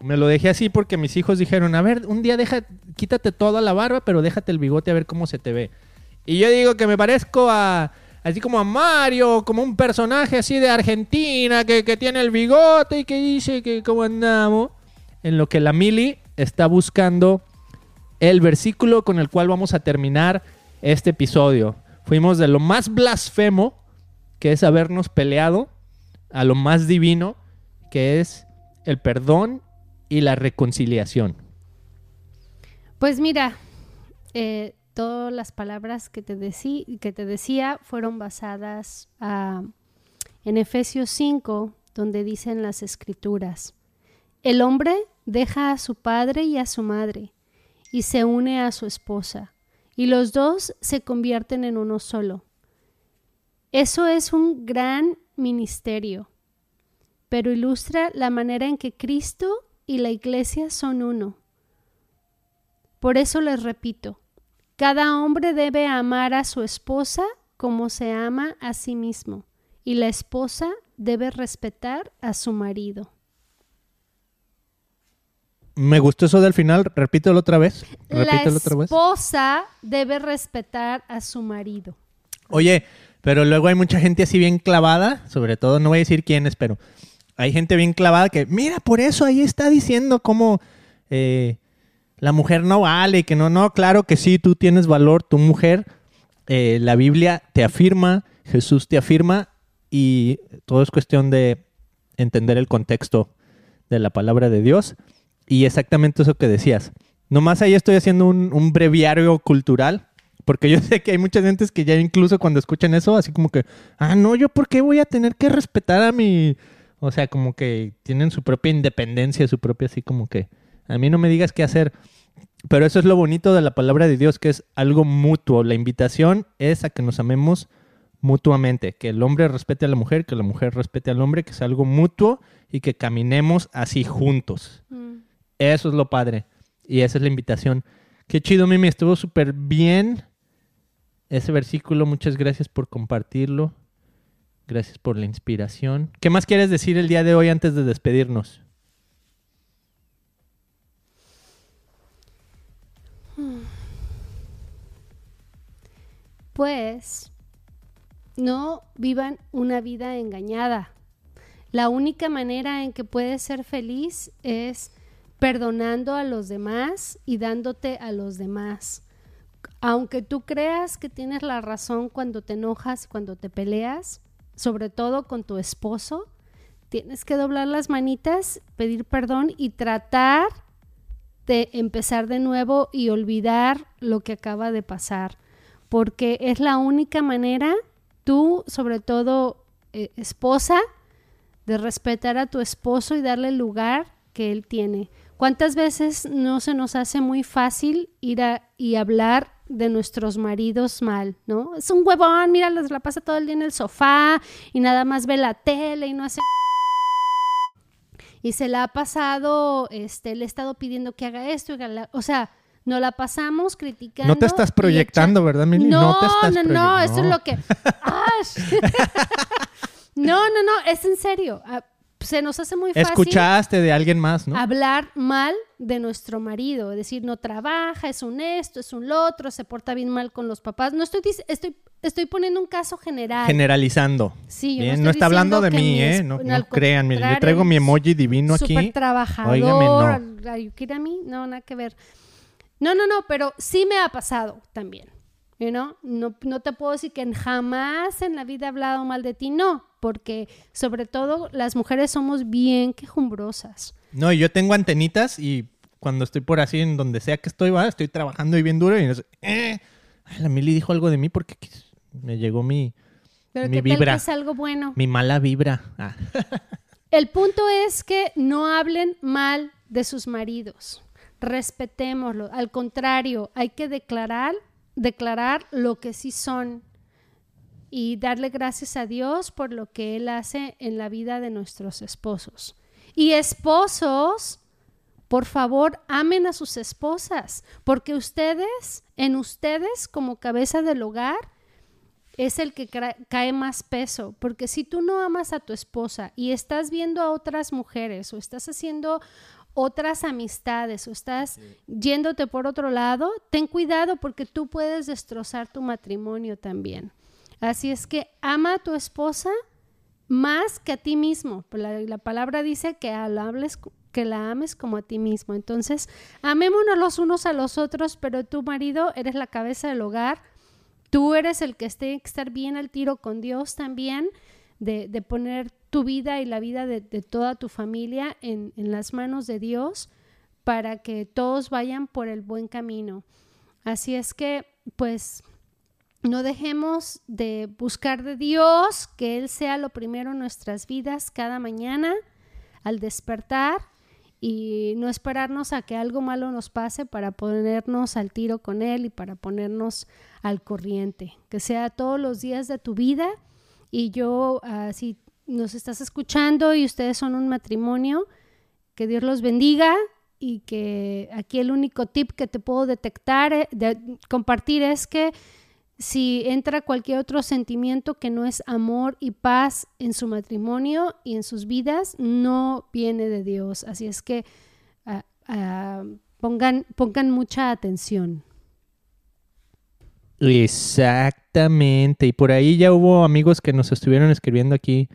Me 0.01 0.17
lo 0.17 0.29
dejé 0.29 0.51
así 0.51 0.69
porque 0.69 0.97
mis 0.97 1.17
hijos 1.17 1.39
dijeron, 1.39 1.75
a 1.75 1.83
ver, 1.83 2.07
un 2.07 2.23
día 2.23 2.37
deja, 2.37 2.65
quítate 2.95 3.33
toda 3.33 3.61
la 3.61 3.73
barba, 3.73 4.05
pero 4.05 4.23
déjate 4.23 4.53
el 4.53 4.59
bigote 4.59 4.91
a 4.91 4.95
ver 4.95 5.07
cómo 5.07 5.27
se 5.27 5.39
te 5.39 5.53
ve. 5.53 5.71
Y 6.29 6.37
yo 6.37 6.51
digo 6.51 6.77
que 6.77 6.87
me 6.87 6.99
parezco 6.99 7.49
a, 7.49 7.91
así 8.23 8.39
como 8.39 8.59
a 8.59 8.65
Mario, 8.65 9.47
como 9.47 9.63
un 9.63 9.77
personaje 9.77 10.37
así 10.37 10.59
de 10.59 10.69
Argentina, 10.69 11.65
que, 11.65 11.85
que 11.85 11.97
tiene 11.97 12.21
el 12.21 12.31
bigote 12.31 12.99
y 12.99 13.05
que 13.07 13.19
dice 13.19 13.63
que 13.63 13.83
cómo 13.83 14.03
andamos. 14.03 14.71
En 15.23 15.39
lo 15.39 15.49
que 15.49 15.59
la 15.59 15.73
Mili 15.73 16.19
está 16.37 16.67
buscando 16.67 17.41
el 18.21 18.43
versículo 18.43 19.05
con 19.05 19.19
el 19.19 19.31
cual 19.31 19.49
vamos 19.49 19.73
a 19.73 19.81
terminar 19.81 20.43
este 20.83 21.11
episodio. 21.11 21.77
Fuimos 22.05 22.37
de 22.37 22.49
lo 22.49 22.61
más 22.61 22.91
blasfemo, 22.91 23.83
que 24.39 24.53
es 24.53 24.63
habernos 24.63 25.09
peleado, 25.09 25.71
a 26.31 26.45
lo 26.45 26.55
más 26.55 26.87
divino, 26.87 27.37
que 27.91 28.21
es 28.21 28.47
el 28.85 28.99
perdón 28.99 29.63
y 30.11 30.21
la 30.21 30.35
reconciliación. 30.35 31.37
Pues 32.99 33.19
mira, 33.19 33.57
eh, 34.35 34.75
todas 34.99 35.33
las 35.33 35.53
palabras 35.53 36.11
que 36.11 36.23
te, 36.23 36.37
decí- 36.37 36.99
que 36.99 37.13
te 37.13 37.25
decía 37.25 37.79
fueron 37.83 38.19
basadas 38.19 39.09
ah, 39.21 39.63
en 40.45 40.57
Efesios 40.57 41.09
5, 41.11 41.73
donde 41.95 42.25
dicen 42.25 42.63
las 42.63 42.83
escrituras. 42.83 43.75
El 44.43 44.61
hombre 44.61 44.97
deja 45.25 45.71
a 45.71 45.79
su 45.79 45.95
padre 45.95 46.43
y 46.43 46.59
a 46.59 46.67
su 46.67 46.83
madre 46.83 47.33
y 47.93 48.03
se 48.03 48.25
une 48.25 48.61
a 48.61 48.73
su 48.73 48.87
esposa, 48.87 49.55
y 49.95 50.07
los 50.07 50.33
dos 50.33 50.75
se 50.81 51.03
convierten 51.03 51.63
en 51.63 51.77
uno 51.77 52.01
solo. 52.01 52.45
Eso 53.71 54.09
es 54.09 54.33
un 54.33 54.67
gran 54.67 55.17
ministerio, 55.37 56.29
pero 57.29 57.53
ilustra 57.53 58.11
la 58.15 58.31
manera 58.31 58.67
en 58.67 58.77
que 58.77 58.93
Cristo 58.93 59.49
y 59.87 59.99
la 59.99 60.11
iglesia 60.11 60.71
son 60.71 61.05
uno. 61.05 61.37
Por 62.99 63.17
eso 63.17 63.41
les 63.41 63.63
repito, 63.63 64.19
cada 64.79 65.19
hombre 65.19 65.55
debe 65.55 65.89
amar 65.89 66.35
a 66.35 66.45
su 66.45 66.63
esposa 66.63 67.25
como 67.57 67.91
se 67.91 68.13
ama 68.13 68.55
a 68.61 68.73
sí 68.75 68.95
mismo, 68.95 69.45
y 69.83 69.97
la 69.97 70.07
esposa 70.07 70.71
debe 70.97 71.33
respetar 71.33 72.13
a 72.21 72.33
su 72.33 72.53
marido. 72.53 73.11
Me 75.75 75.99
gustó 75.99 76.27
eso 76.27 76.41
del 76.41 76.55
final, 76.55 76.85
repítelo 76.95 77.41
otra 77.41 77.59
vez. 77.59 77.85
La 78.09 78.25
Repítelo 78.25 78.57
otra 78.59 78.77
vez. 78.77 78.85
esposa 78.85 79.65
debe 79.83 80.21
respetar 80.21 81.03
a 81.09 81.21
su 81.21 81.43
marido. 81.43 81.97
Oye, 82.49 82.85
pero 83.21 83.45
luego 83.45 83.67
hay 83.67 83.75
mucha 83.75 83.99
gente 83.99 84.23
así 84.23 84.39
bien 84.39 84.59
clavada, 84.59 85.29
sobre 85.29 85.57
todo, 85.57 85.81
no 85.81 85.89
voy 85.89 85.99
a 85.99 86.01
decir 86.01 86.23
quiénes, 86.23 86.55
pero 86.55 86.79
hay 87.37 87.53
gente 87.53 87.75
bien 87.75 87.95
clavada 87.95 88.29
que, 88.29 88.47
mira, 88.47 88.79
por 88.79 89.01
eso 89.01 89.25
ahí 89.25 89.41
está 89.41 89.71
diciendo 89.71 90.21
cómo 90.21 90.61
eh, 91.11 91.59
la 92.19 92.33
mujer 92.33 92.65
no 92.65 92.81
vale, 92.81 93.25
que 93.25 93.37
no, 93.37 93.51
no, 93.51 93.71
claro 93.73 94.03
que 94.03 94.17
sí, 94.17 94.39
tú 94.39 94.55
tienes 94.55 94.87
valor, 94.87 95.23
tu 95.23 95.39
mujer, 95.39 95.87
eh, 96.47 96.79
la 96.81 96.97
Biblia 96.97 97.43
te 97.53 97.65
afirma, 97.65 98.25
Jesús 98.45 98.89
te 98.89 98.99
afirma 98.99 99.51
y 99.91 100.41
todo 100.65 100.83
es 100.83 100.91
cuestión 100.91 101.31
de 101.31 101.67
entender 102.17 102.59
el 102.59 102.69
contexto 102.69 103.35
de 103.91 103.99
la 103.99 104.11
palabra 104.11 104.51
de 104.51 104.63
Dios 104.63 104.97
y 105.47 105.65
exactamente 105.65 106.23
eso 106.23 106.35
que 106.35 106.49
decías. 106.49 106.93
Nomás 107.29 107.63
ahí 107.63 107.75
estoy 107.75 107.97
haciendo 107.97 108.27
un, 108.27 108.53
un 108.53 108.73
breviario 108.73 109.39
cultural, 109.39 110.09
porque 110.45 110.71
yo 110.71 110.79
sé 110.81 111.03
que 111.03 111.13
hay 111.13 111.19
muchas 111.19 111.45
gentes 111.45 111.71
que 111.71 111.85
ya 111.85 111.95
incluso 111.97 112.39
cuando 112.39 112.59
escuchan 112.59 112.95
eso, 112.95 113.17
así 113.17 113.33
como 113.33 113.51
que, 113.51 113.65
ah, 113.99 114.15
no, 114.15 114.35
yo 114.35 114.49
por 114.49 114.69
qué 114.69 114.81
voy 114.81 114.99
a 114.99 115.05
tener 115.05 115.37
que 115.37 115.49
respetar 115.49 116.03
a 116.03 116.13
mi... 116.13 116.57
O 117.01 117.13
sea, 117.13 117.29
como 117.29 117.53
que 117.53 117.93
tienen 118.03 118.33
su 118.33 118.43
propia 118.43 118.71
independencia, 118.71 119.47
su 119.47 119.59
propia 119.61 119.87
así 119.87 120.03
como 120.03 120.27
que, 120.27 120.49
a 120.89 120.99
mí 120.99 121.11
no 121.11 121.19
me 121.19 121.29
digas 121.29 121.53
qué 121.53 121.63
hacer. 121.63 121.93
Pero 122.69 122.85
eso 122.85 122.99
es 122.99 123.05
lo 123.05 123.15
bonito 123.15 123.55
de 123.55 123.61
la 123.61 123.75
palabra 123.75 124.09
de 124.09 124.17
Dios, 124.17 124.39
que 124.39 124.49
es 124.49 124.65
algo 124.75 125.05
mutuo. 125.05 125.63
La 125.63 125.75
invitación 125.75 126.47
es 126.59 126.85
a 126.85 126.91
que 126.91 127.03
nos 127.03 127.21
amemos 127.21 127.69
mutuamente, 128.21 128.95
que 128.95 129.11
el 129.11 129.23
hombre 129.23 129.47
respete 129.47 129.85
a 129.85 129.89
la 129.89 129.97
mujer, 129.97 130.27
que 130.27 130.35
la 130.35 130.43
mujer 130.43 130.75
respete 130.75 131.11
al 131.11 131.21
hombre, 131.21 131.45
que 131.45 131.53
sea 131.53 131.67
algo 131.67 131.85
mutuo 131.85 132.41
y 132.71 132.81
que 132.81 132.95
caminemos 132.95 133.69
así 133.73 134.03
juntos. 134.03 134.83
Mm. 134.89 135.19
Eso 135.59 135.89
es 135.89 135.95
lo 135.95 136.11
padre. 136.11 136.47
Y 136.85 137.03
esa 137.03 137.19
es 137.19 137.23
la 137.23 137.29
invitación. 137.29 137.85
Qué 138.27 138.41
chido, 138.41 138.67
Mimi. 138.67 138.89
Estuvo 138.89 139.15
súper 139.15 139.53
bien 139.53 140.25
ese 141.29 141.53
versículo. 141.53 142.07
Muchas 142.07 142.37
gracias 142.37 142.69
por 142.69 142.89
compartirlo. 142.89 143.73
Gracias 144.67 144.99
por 144.99 145.17
la 145.17 145.27
inspiración. 145.27 146.11
¿Qué 146.21 146.29
más 146.29 146.45
quieres 146.45 146.71
decir 146.71 146.99
el 146.99 147.09
día 147.09 147.25
de 147.25 147.35
hoy 147.35 147.49
antes 147.49 147.75
de 147.75 147.85
despedirnos? 147.85 148.63
Pues 156.59 157.31
no 158.37 158.83
vivan 158.97 159.39
una 159.53 159.81
vida 159.81 160.17
engañada. 160.17 160.93
La 161.71 161.89
única 161.89 162.29
manera 162.29 162.83
en 162.83 162.93
que 162.93 163.05
puedes 163.05 163.43
ser 163.43 163.63
feliz 163.63 164.33
es 164.43 164.91
perdonando 165.39 166.17
a 166.17 166.25
los 166.25 166.49
demás 166.49 167.21
y 167.25 167.39
dándote 167.39 167.97
a 167.99 168.11
los 168.11 168.39
demás. 168.39 169.05
Aunque 169.81 170.21
tú 170.21 170.41
creas 170.41 170.99
que 170.99 171.09
tienes 171.09 171.43
la 171.43 171.61
razón 171.61 172.09
cuando 172.09 172.43
te 172.43 172.55
enojas, 172.55 173.07
cuando 173.07 173.37
te 173.37 173.51
peleas, 173.51 174.21
sobre 174.57 174.91
todo 174.91 175.29
con 175.29 175.45
tu 175.45 175.59
esposo, 175.59 176.27
tienes 176.89 177.25
que 177.25 177.37
doblar 177.37 177.69
las 177.69 177.89
manitas, 177.89 178.63
pedir 178.75 179.05
perdón 179.05 179.53
y 179.57 179.71
tratar 179.71 180.49
de 181.47 181.69
empezar 181.73 182.27
de 182.27 182.41
nuevo 182.41 182.89
y 182.93 183.11
olvidar 183.11 183.87
lo 184.01 184.19
que 184.23 184.33
acaba 184.33 184.73
de 184.73 184.83
pasar 184.83 185.39
porque 185.89 186.39
es 186.41 186.61
la 186.61 186.77
única 186.77 187.23
manera, 187.23 187.75
tú, 188.25 188.65
sobre 188.67 189.01
todo 189.01 189.65
eh, 189.93 190.11
esposa, 190.17 190.79
de 191.67 191.79
respetar 191.79 192.39
a 192.39 192.47
tu 192.47 192.61
esposo 192.61 193.15
y 193.15 193.23
darle 193.23 193.49
el 193.49 193.59
lugar 193.59 194.15
que 194.33 194.53
él 194.53 194.67
tiene. 194.67 195.11
¿Cuántas 195.37 195.75
veces 195.75 196.29
no 196.29 196.61
se 196.61 196.75
nos 196.75 196.97
hace 196.97 197.21
muy 197.21 197.43
fácil 197.43 198.11
ir 198.21 198.43
a, 198.43 198.69
y 198.77 198.97
hablar 198.97 199.53
de 199.69 199.89
nuestros 199.89 200.39
maridos 200.39 201.03
mal, 201.03 201.37
¿no? 201.47 201.75
Es 201.77 201.91
un 201.91 202.03
huevón, 202.07 202.51
mira, 202.51 202.71
la 202.71 203.01
pasa 203.01 203.21
todo 203.21 203.37
el 203.37 203.47
día 203.47 203.55
en 203.55 203.63
el 203.63 203.73
sofá 203.73 204.41
y 204.73 204.81
nada 204.81 205.05
más 205.05 205.27
ve 205.27 205.37
la 205.37 205.55
tele 205.55 206.07
y 206.07 206.15
no 206.15 206.25
hace 206.25 206.41
y 208.43 208.53
se 208.53 208.69
la 208.69 208.85
ha 208.85 208.89
pasado, 208.89 209.89
este, 209.91 210.35
le 210.37 210.45
he 210.45 210.47
estado 210.47 210.75
pidiendo 210.75 211.13
que 211.13 211.27
haga 211.27 211.51
esto, 211.51 211.77
o 212.13 212.23
sea, 212.23 212.51
nos 212.89 213.01
la 213.01 213.13
pasamos 213.13 213.77
criticando. 213.77 214.33
No 214.33 214.39
te 214.39 214.47
estás 214.47 214.73
proyectando, 214.73 215.45
¿verdad, 215.45 215.67
Mili? 215.67 215.85
No, 215.85 216.01
No 216.01 216.19
te 216.19 216.27
estás 216.27 216.65
no, 216.65 216.73
no, 216.73 217.01
eso 217.01 217.19
es 217.19 217.27
lo 217.27 217.39
que. 217.41 217.53
No, 220.15 220.49
no, 220.49 220.63
no, 220.65 220.91
es 220.91 221.05
en 221.05 221.17
serio. 221.17 221.63
Ah, 221.65 221.85
Se 222.19 222.43
nos 222.43 222.59
hace 222.59 222.75
muy 222.75 222.93
fácil 222.93 223.03
Escuchaste 223.03 223.81
de 223.81 223.93
alguien 223.93 224.19
más, 224.19 224.49
¿no? 224.49 224.57
hablar 224.57 225.11
mal 225.15 225.55
de 225.79 226.01
nuestro 226.01 226.41
marido, 226.41 226.91
decir 226.91 227.23
no 227.23 227.37
trabaja, 227.37 228.09
es 228.09 228.25
un 228.25 228.41
esto, 228.41 228.81
es 228.81 228.93
un 228.93 229.07
lo 229.07 229.25
otro, 229.25 229.53
se 229.53 229.63
porta 229.63 229.95
bien 229.95 230.09
mal 230.09 230.33
con 230.33 230.49
los 230.49 230.61
papás. 230.61 230.93
No 230.93 231.05
estoy 231.05 231.21
estoy 231.47 231.77
estoy 232.03 232.27
poniendo 232.27 232.59
un 232.59 232.67
caso 232.67 232.97
general. 232.97 233.47
Generalizando. 233.47 234.33
Sí, 234.49 234.79
yo 234.79 234.87
no 234.87 234.91
estoy 234.91 235.05
no 235.05 235.11
está 235.11 235.27
hablando 235.27 235.61
de 235.61 235.71
mí, 235.71 235.77
mi 235.77 236.03
¿eh? 236.03 236.23
No, 236.25 236.41
no, 236.43 236.59
no 236.59 236.65
crean, 236.65 237.07
mire, 237.07 237.21
yo 237.21 237.39
traigo 237.39 237.63
mi 237.63 237.77
emoji 237.77 238.15
divino 238.15 238.55
aquí. 238.55 238.75
Súper 238.75 238.93
trabajador. 238.93 239.53
Óigame, 239.53 239.85
no. 239.85 240.19
No, 241.27 241.47
nada 241.47 241.61
que 241.61 241.77
ver. 241.77 241.95
No, 242.81 242.95
no, 242.95 243.07
no, 243.07 243.25
pero 243.27 243.55
sí 243.59 243.87
me 243.89 243.99
ha 243.99 244.09
pasado 244.09 244.63
también. 244.73 245.09
you 245.59 245.71
know? 245.71 245.97
No, 246.03 246.35
no 246.43 246.61
te 246.61 246.73
puedo 246.73 246.93
decir 246.93 247.13
que 247.13 247.33
jamás 247.35 248.23
en 248.23 248.37
la 248.37 248.45
vida 248.45 248.67
he 248.67 248.69
hablado 248.69 249.05
mal 249.05 249.23
de 249.23 249.35
ti, 249.35 249.51
no, 249.51 249.85
porque 250.01 250.49
sobre 250.73 251.07
todo 251.07 251.49
las 251.53 251.75
mujeres 251.77 252.11
somos 252.13 252.49
bien 252.49 252.93
quejumbrosas. 252.95 253.95
No, 254.13 254.33
yo 254.33 254.51
tengo 254.51 254.75
antenitas 254.75 255.39
y 255.39 255.69
cuando 255.99 256.25
estoy 256.25 256.41
por 256.43 256.61
así, 256.61 256.81
en 256.81 256.97
donde 256.97 257.21
sea 257.21 257.39
que 257.39 257.49
estoy, 257.49 257.71
va, 257.71 257.89
estoy 257.89 258.07
trabajando 258.09 258.57
y 258.57 258.63
bien 258.63 258.79
duro 258.79 258.99
y 258.99 259.07
no 259.07 259.15
sé, 259.17 259.27
eh, 259.43 259.79
la 260.39 260.49
Mili 260.49 260.73
dijo 260.73 260.93
algo 260.93 261.11
de 261.11 261.17
mí 261.19 261.29
porque 261.29 261.57
me 262.13 262.39
llegó 262.39 262.63
mi, 262.63 262.95
Pero 263.53 263.69
Mi 263.69 263.77
¿qué 263.79 263.83
tal 263.83 263.97
vibra. 263.97 264.13
que 264.13 264.17
es 264.19 264.29
algo 264.29 264.55
bueno? 264.55 264.93
mi 264.95 265.07
mala 265.09 265.41
vibra. 265.41 265.83
Ah. 265.99 266.15
El 267.11 267.29
punto 267.29 267.63
es 267.87 268.05
que 268.05 268.33
no 268.37 268.67
hablen 268.67 269.17
mal 269.23 269.73
de 269.89 270.05
sus 270.05 270.27
maridos. 270.29 271.03
Respetémoslo. 271.41 272.51
Al 272.53 272.71
contrario, 272.71 273.51
hay 273.55 273.71
que 273.71 273.89
declarar, 273.89 274.55
declarar 274.97 275.67
lo 275.71 276.01
que 276.01 276.13
sí 276.13 276.31
son 276.31 276.83
y 277.91 278.17
darle 278.17 278.51
gracias 278.51 278.97
a 278.97 279.07
Dios 279.07 279.51
por 279.51 279.73
lo 279.73 279.91
que 279.93 280.17
Él 280.17 280.29
hace 280.29 280.77
en 280.79 280.99
la 280.99 281.09
vida 281.09 281.41
de 281.41 281.51
nuestros 281.51 282.03
esposos. 282.03 282.77
Y 283.15 283.33
esposos, 283.33 284.61
por 285.29 285.45
favor, 285.45 286.01
amen 286.09 286.47
a 286.47 286.53
sus 286.53 286.77
esposas, 286.77 287.65
porque 287.85 288.15
ustedes, 288.15 289.05
en 289.17 289.37
ustedes 289.37 290.09
como 290.09 290.37
cabeza 290.37 290.83
del 290.83 291.03
hogar, 291.03 291.39
es 292.39 292.61
el 292.61 292.73
que 292.73 292.89
cae 293.29 293.53
más 293.53 293.83
peso, 293.83 294.35
porque 294.39 294.69
si 294.69 294.85
tú 294.85 295.01
no 295.01 295.21
amas 295.21 295.53
a 295.53 295.59
tu 295.59 295.73
esposa 295.73 296.33
y 296.37 296.53
estás 296.53 296.89
viendo 296.89 297.21
a 297.21 297.33
otras 297.33 297.73
mujeres 297.73 298.33
o 298.33 298.37
estás 298.37 298.69
haciendo 298.69 299.21
otras 299.75 300.25
amistades 300.25 301.07
o 301.07 301.13
estás 301.13 301.61
yéndote 301.87 302.47
por 302.47 302.67
otro 302.67 302.91
lado, 302.91 303.31
ten 303.51 303.67
cuidado 303.67 304.17
porque 304.17 304.47
tú 304.47 304.67
puedes 304.67 305.07
destrozar 305.07 305.69
tu 305.69 305.83
matrimonio 305.83 306.57
también. 306.57 307.13
Así 307.61 307.91
es 307.91 308.07
que 308.07 308.31
ama 308.41 308.75
a 308.75 308.79
tu 308.79 308.95
esposa 308.95 309.51
más 310.29 310.79
que 310.79 310.93
a 310.93 310.97
ti 310.97 311.17
mismo. 311.17 311.65
La, 311.73 312.01
la 312.01 312.19
palabra 312.19 312.63
dice 312.63 312.97
que 312.99 313.11
hables, 313.11 313.79
que 314.13 314.25
la 314.25 314.51
ames 314.51 314.77
como 314.77 314.99
a 314.99 315.03
ti 315.03 315.19
mismo. 315.19 315.55
Entonces, 315.55 316.09
amémonos 316.43 316.99
los 316.99 317.19
unos 317.19 317.47
a 317.47 317.53
los 317.53 317.79
otros, 317.79 318.17
pero 318.17 318.45
tu 318.45 318.63
marido 318.63 319.13
eres 319.17 319.35
la 319.35 319.47
cabeza 319.47 319.89
del 319.89 320.03
hogar. 320.03 320.43
Tú 321.11 321.35
eres 321.35 321.63
el 321.63 321.77
que 321.77 321.87
esté 321.87 322.19
que 322.21 322.29
estar 322.29 322.51
bien 322.51 322.77
al 322.77 322.91
tiro 322.91 323.17
con 323.17 323.41
Dios 323.41 323.75
también, 323.75 324.29
de, 324.79 325.09
de 325.09 325.23
poner 325.23 325.71
tu 325.91 326.05
vida 326.05 326.41
y 326.41 326.45
la 326.45 326.61
vida 326.61 326.87
de, 326.87 327.01
toda 327.23 327.55
tu 327.55 327.69
familia 327.69 328.37
en, 328.41 328.73
en 328.77 328.91
las 328.91 329.13
manos 329.13 329.47
de 329.47 329.59
Dios 329.59 330.11
para 330.65 330.99
que 330.99 331.25
todos 331.25 331.71
vayan 331.71 332.07
por 332.07 332.29
el 332.29 332.43
buen 332.43 332.69
camino. 332.69 333.25
Así 333.85 334.15
es 334.15 334.35
que 334.35 334.67
pues 334.97 335.43
no 336.23 336.43
dejemos 336.43 337.21
de 337.27 337.69
buscar 337.79 338.23
de 338.23 338.37
Dios, 338.37 339.09
que 339.17 339.39
Él 339.39 339.49
sea 339.49 339.79
lo 339.79 339.89
primero 339.91 340.33
en 340.33 340.39
nuestras 340.39 340.87
vidas 340.87 341.31
cada 341.31 341.59
mañana 341.59 342.15
al 342.83 342.99
despertar 342.99 343.81
y 344.41 344.95
no 344.97 345.09
esperarnos 345.09 345.73
a 345.73 345.83
que 345.83 345.97
algo 345.97 346.21
malo 346.21 346.53
nos 346.53 346.71
pase 346.71 347.07
para 347.07 347.33
ponernos 347.33 348.17
al 348.17 348.33
tiro 348.33 348.61
con 348.61 348.83
Él 348.83 349.07
y 349.07 349.11
para 349.11 349.37
ponernos 349.37 350.07
al 350.43 350.63
corriente. 350.63 351.37
Que 351.49 351.61
sea 351.61 351.91
todos 351.91 352.21
los 352.21 352.41
días 352.41 352.69
de 352.69 352.79
tu 352.79 352.95
vida 352.95 353.29
y 353.91 354.11
yo, 354.11 354.61
ah, 354.63 354.93
si 354.93 355.17
nos 355.47 355.75
estás 355.75 356.01
escuchando 356.01 356.75
y 356.75 356.85
ustedes 356.85 357.17
son 357.19 357.35
un 357.35 357.49
matrimonio, 357.49 358.27
que 358.95 359.07
Dios 359.07 359.23
los 359.23 359.41
bendiga 359.41 359.95
y 360.39 360.61
que 360.61 361.29
aquí 361.33 361.59
el 361.59 361.71
único 361.71 362.07
tip 362.07 362.33
que 362.33 362.47
te 362.47 362.61
puedo 362.61 362.87
detectar, 362.87 363.53
eh, 363.53 363.69
compartir 364.29 364.83
es 364.83 365.07
que 365.07 365.33
si 365.99 366.43
entra 366.47 366.81
cualquier 366.81 367.19
otro 367.19 367.43
sentimiento 367.43 368.15
que 368.15 368.31
no 368.31 368.45
es 368.45 368.63
amor 368.67 369.17
y 369.19 369.33
paz 369.33 369.89
en 369.99 370.13
su 370.13 370.29
matrimonio 370.29 371.17
y 371.25 371.35
en 371.35 371.43
sus 371.43 371.67
vidas, 371.67 372.15
no 372.19 372.89
viene 372.93 373.29
de 373.29 373.43
Dios. 373.43 373.85
Así 373.85 374.07
es 374.07 374.23
que 374.23 374.45
ah, 375.07 375.25
ah, 375.49 376.05
pongan, 376.39 376.87
pongan 376.95 377.31
mucha 377.31 377.71
atención. 377.71 378.45
Exactamente. 380.41 382.27
Y 382.27 382.33
por 382.33 382.53
ahí 382.53 382.77
ya 382.77 382.93
hubo 382.93 383.25
amigos 383.25 383.61
que 383.61 383.73
nos 383.73 383.93
estuvieron 383.93 384.31
escribiendo 384.31 384.75
aquí 384.75 385.09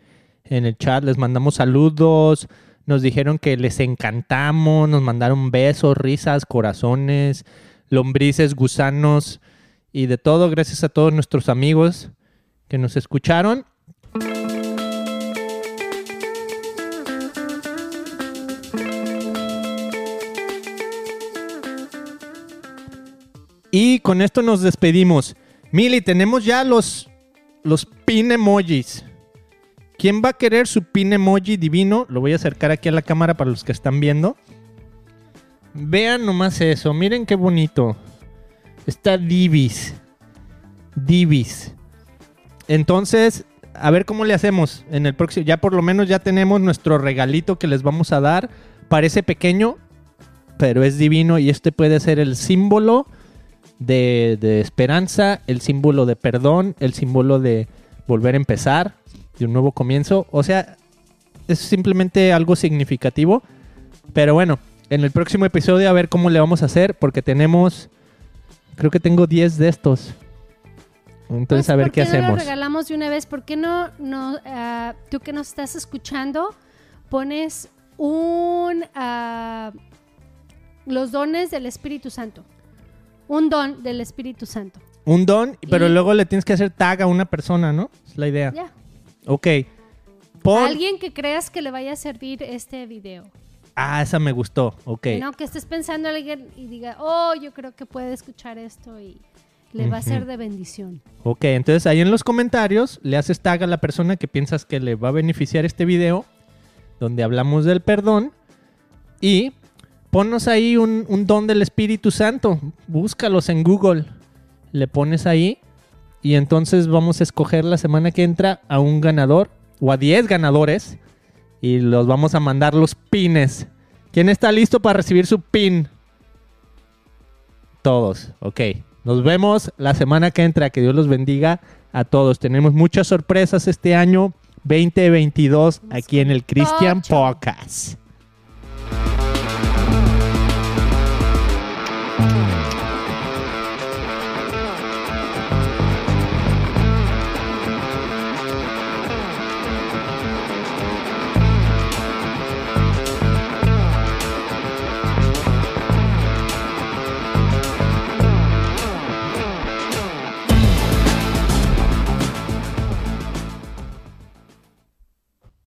en 0.44 0.66
el 0.66 0.78
chat. 0.78 1.04
Les 1.04 1.18
mandamos 1.18 1.56
saludos. 1.56 2.48
Nos 2.86 3.02
dijeron 3.02 3.38
que 3.38 3.56
les 3.58 3.80
encantamos. 3.80 4.90
Nos 4.90 5.02
mandaron 5.02 5.52
besos, 5.52 5.98
risas, 5.98 6.46
corazones, 6.46 7.46
lombrices, 7.90 8.56
gusanos 8.56 9.40
y 9.92 10.08
de 10.08 10.18
todo. 10.18 10.50
Gracias 10.50 10.84
a 10.84 10.90
todos 10.90 11.14
nuestros 11.14 11.50
amigos 11.50 12.12
que 12.68 12.78
nos 12.78 12.98
escucharon. 12.98 13.66
Y 23.76 24.02
con 24.02 24.22
esto 24.22 24.44
nos 24.44 24.62
despedimos. 24.62 25.36
Mili, 25.72 26.00
tenemos 26.02 26.46
ya 26.46 26.64
los, 26.64 27.10
los 27.64 27.88
pin 28.06 28.32
emojis. 28.32 29.04
¿Quién 29.98 30.22
va 30.24 30.30
a 30.30 30.34
querer 30.34 30.68
su 30.68 30.84
pin 30.84 31.12
emoji 31.12 31.58
divino? 31.58 32.06
Lo 32.08 32.22
voy 32.22 32.34
a 32.34 32.36
acercar 32.36 32.70
aquí 32.70 32.90
a 32.90 32.92
la 32.92 33.02
cámara 33.02 33.34
para 33.34 33.50
los 33.50 33.64
que 33.64 33.72
están 33.72 34.00
viendo. 34.00 34.38
Vean 35.74 36.24
nomás 36.24 36.62
eso, 36.62 36.94
miren 36.94 37.26
qué 37.26 37.34
bonito. 37.34 37.98
Está 38.86 39.18
Divis. 39.18 39.96
Divis. 40.96 41.74
Entonces, 42.68 43.44
a 43.74 43.90
ver 43.90 44.06
cómo 44.06 44.24
le 44.24 44.36
hacemos 44.36 44.86
en 44.92 45.08
el 45.08 45.16
próximo. 45.16 45.48
Ya 45.48 45.58
por 45.58 45.74
lo 45.74 45.82
menos 45.82 46.08
ya 46.08 46.20
tenemos 46.20 46.62
nuestro 46.62 47.00
regalito 47.00 47.58
que 47.58 47.66
les 47.66 47.82
vamos 47.82 48.12
a 48.12 48.22
dar. 48.22 48.52
Parece 48.88 49.24
pequeño, 49.24 49.78
pero 50.60 50.84
es 50.84 51.00
divino 51.00 51.40
y 51.40 51.50
este 51.50 51.72
puede 51.72 52.00
ser 52.00 52.20
el 52.20 52.36
símbolo 52.36 53.08
de, 53.80 54.38
de 54.40 54.62
esperanza, 54.62 55.42
el 55.48 55.62
símbolo 55.62 56.06
de 56.06 56.16
perdón, 56.16 56.76
el 56.80 56.94
símbolo 56.94 57.40
de 57.40 57.68
volver 58.08 58.36
a 58.36 58.38
empezar, 58.38 58.96
de 59.38 59.46
un 59.46 59.54
nuevo 59.54 59.72
comienzo. 59.72 60.28
O 60.32 60.44
sea, 60.44 60.78
es 61.48 61.60
simplemente 61.60 62.34
algo 62.34 62.56
significativo. 62.56 63.44
Pero 64.14 64.34
bueno, 64.34 64.60
en 64.90 65.04
el 65.04 65.12
próximo 65.12 65.46
episodio 65.46 65.90
a 65.90 65.94
ver 65.94 66.10
cómo 66.10 66.30
le 66.30 66.40
vamos 66.40 66.62
a 66.62 66.66
hacer, 66.66 66.96
porque 66.96 67.22
tenemos, 67.22 67.90
creo 68.76 68.92
que 68.92 69.00
tengo 69.00 69.28
10 69.28 69.58
de 69.58 69.70
estos. 69.70 70.14
Entonces 71.30 71.66
Pues, 71.66 71.70
a 71.70 71.76
ver 71.76 71.88
¿por 71.88 71.94
qué, 71.94 72.06
no 72.06 72.12
lo 72.12 72.18
hacemos. 72.18 72.40
regalamos 72.40 72.88
de 72.88 72.96
una 72.96 73.10
vez? 73.10 73.26
¿Por 73.26 73.44
qué 73.44 73.56
no, 73.56 73.90
no 73.98 74.38
ah, 74.46 74.94
tú 75.10 75.20
que 75.20 75.34
nos 75.34 75.48
estás 75.48 75.76
escuchando, 75.76 76.54
pones 77.10 77.70
un 77.98 78.86
ah, 78.94 79.72
los 80.86 81.12
dones 81.12 81.50
del 81.50 81.66
Espíritu 81.66 82.10
Santo? 82.10 82.44
Un 83.34 83.50
don 83.50 83.82
del 83.82 84.00
Espíritu 84.00 84.46
Santo. 84.46 84.80
Un 85.06 85.26
don, 85.26 85.58
pero 85.68 85.88
Y- 85.88 85.90
luego 85.90 86.14
le 86.14 86.28
tienes 86.28 86.46
que 86.46 86.54
hacer 86.54 86.70
tag 86.70 87.02
a 87.02 87.08
una 87.08 87.26
persona, 87.26 87.74
¿no? 87.74 87.90
Es 88.08 88.16
la 88.16 88.28
idea. 88.28 88.54
Ya. 88.54 88.72
Ok. 89.26 89.48
Pon... 90.44 90.64
Alguien 90.64 91.00
que 91.00 91.14
creas 91.14 91.50
que 91.50 91.64
le 91.64 91.72
vaya 91.72 91.94
a 91.94 91.96
servir 91.96 92.44
este 92.44 92.86
video. 92.86 93.24
Ah, 93.76 94.04
esa 94.04 94.20
me 94.20 94.32
gustó. 94.32 94.76
Ok. 94.86 95.08
No, 95.20 95.32
que 95.32 95.46
estés 95.46 95.66
pensando 95.66 96.10
en 96.10 96.16
alguien 96.16 96.48
y 96.56 96.68
diga, 96.68 96.96
oh, 97.00 97.34
yo 97.42 97.54
creo 97.54 97.74
que 97.76 97.88
puede 97.88 98.14
escuchar 98.14 98.60
esto 98.60 99.00
y 99.00 99.20
le 99.72 99.90
va 99.90 99.98
a 99.98 100.02
ser 100.04 100.28
de 100.28 100.38
bendición. 100.38 101.02
Ok, 101.24 101.46
entonces 101.46 101.88
ahí 101.88 102.02
en 102.02 102.12
los 102.12 102.24
comentarios 102.24 103.00
le 103.02 103.18
haces 103.18 103.40
tag 103.40 103.64
a 103.64 103.68
la 103.68 103.78
persona 103.80 104.16
que 104.16 104.28
piensas 104.28 104.64
que 104.64 104.80
le 104.80 104.94
va 104.94 105.10
a 105.10 105.12
beneficiar 105.12 105.66
este 105.66 105.86
video, 105.86 106.26
donde 107.00 107.24
hablamos 107.24 107.66
del 107.66 107.82
perdón, 107.82 108.32
y 109.20 109.54
ponnos 110.14 110.48
ahí 110.48 110.78
un, 110.78 111.06
un 111.10 111.26
don 111.26 111.48
del 111.48 111.64
Espíritu 111.64 112.12
Santo. 112.12 112.60
Búscalos 112.88 113.50
en 113.50 113.64
Google. 113.64 114.06
Le 114.72 114.88
pones 114.88 115.26
ahí 115.26 115.58
y 116.22 116.36
entonces 116.36 116.88
vamos 116.88 117.20
a 117.20 117.24
escoger 117.24 117.66
la 117.66 117.78
semana 117.78 118.12
que 118.12 118.24
entra 118.24 118.62
a 118.70 118.80
un 118.80 119.02
ganador 119.02 119.50
o 119.80 119.92
a 119.92 119.98
10 119.98 120.28
ganadores 120.28 121.00
y 121.62 121.80
los 121.80 122.06
vamos 122.06 122.36
a 122.36 122.40
mandar 122.40 122.76
los 122.76 122.94
pines. 122.94 123.68
¿Quién 124.12 124.30
está 124.30 124.52
listo 124.52 124.80
para 124.80 124.98
recibir 124.98 125.26
su 125.26 125.42
pin? 125.42 125.88
Todos, 127.82 128.32
ok. 128.40 128.62
Nos 129.04 129.24
vemos 129.24 129.74
la 129.78 129.96
semana 129.96 130.30
que 130.30 130.44
entra. 130.44 130.70
Que 130.70 130.82
Dios 130.82 130.94
los 130.94 131.08
bendiga 131.08 131.60
a 131.92 132.04
todos. 132.04 132.38
Tenemos 132.38 132.74
muchas 132.74 133.08
sorpresas 133.08 133.68
este 133.68 133.96
año 133.96 134.34
2022 134.64 135.82
aquí 135.90 136.20
en 136.20 136.30
el 136.30 136.46
Christian. 136.46 137.02
Podcast. 137.02 138.03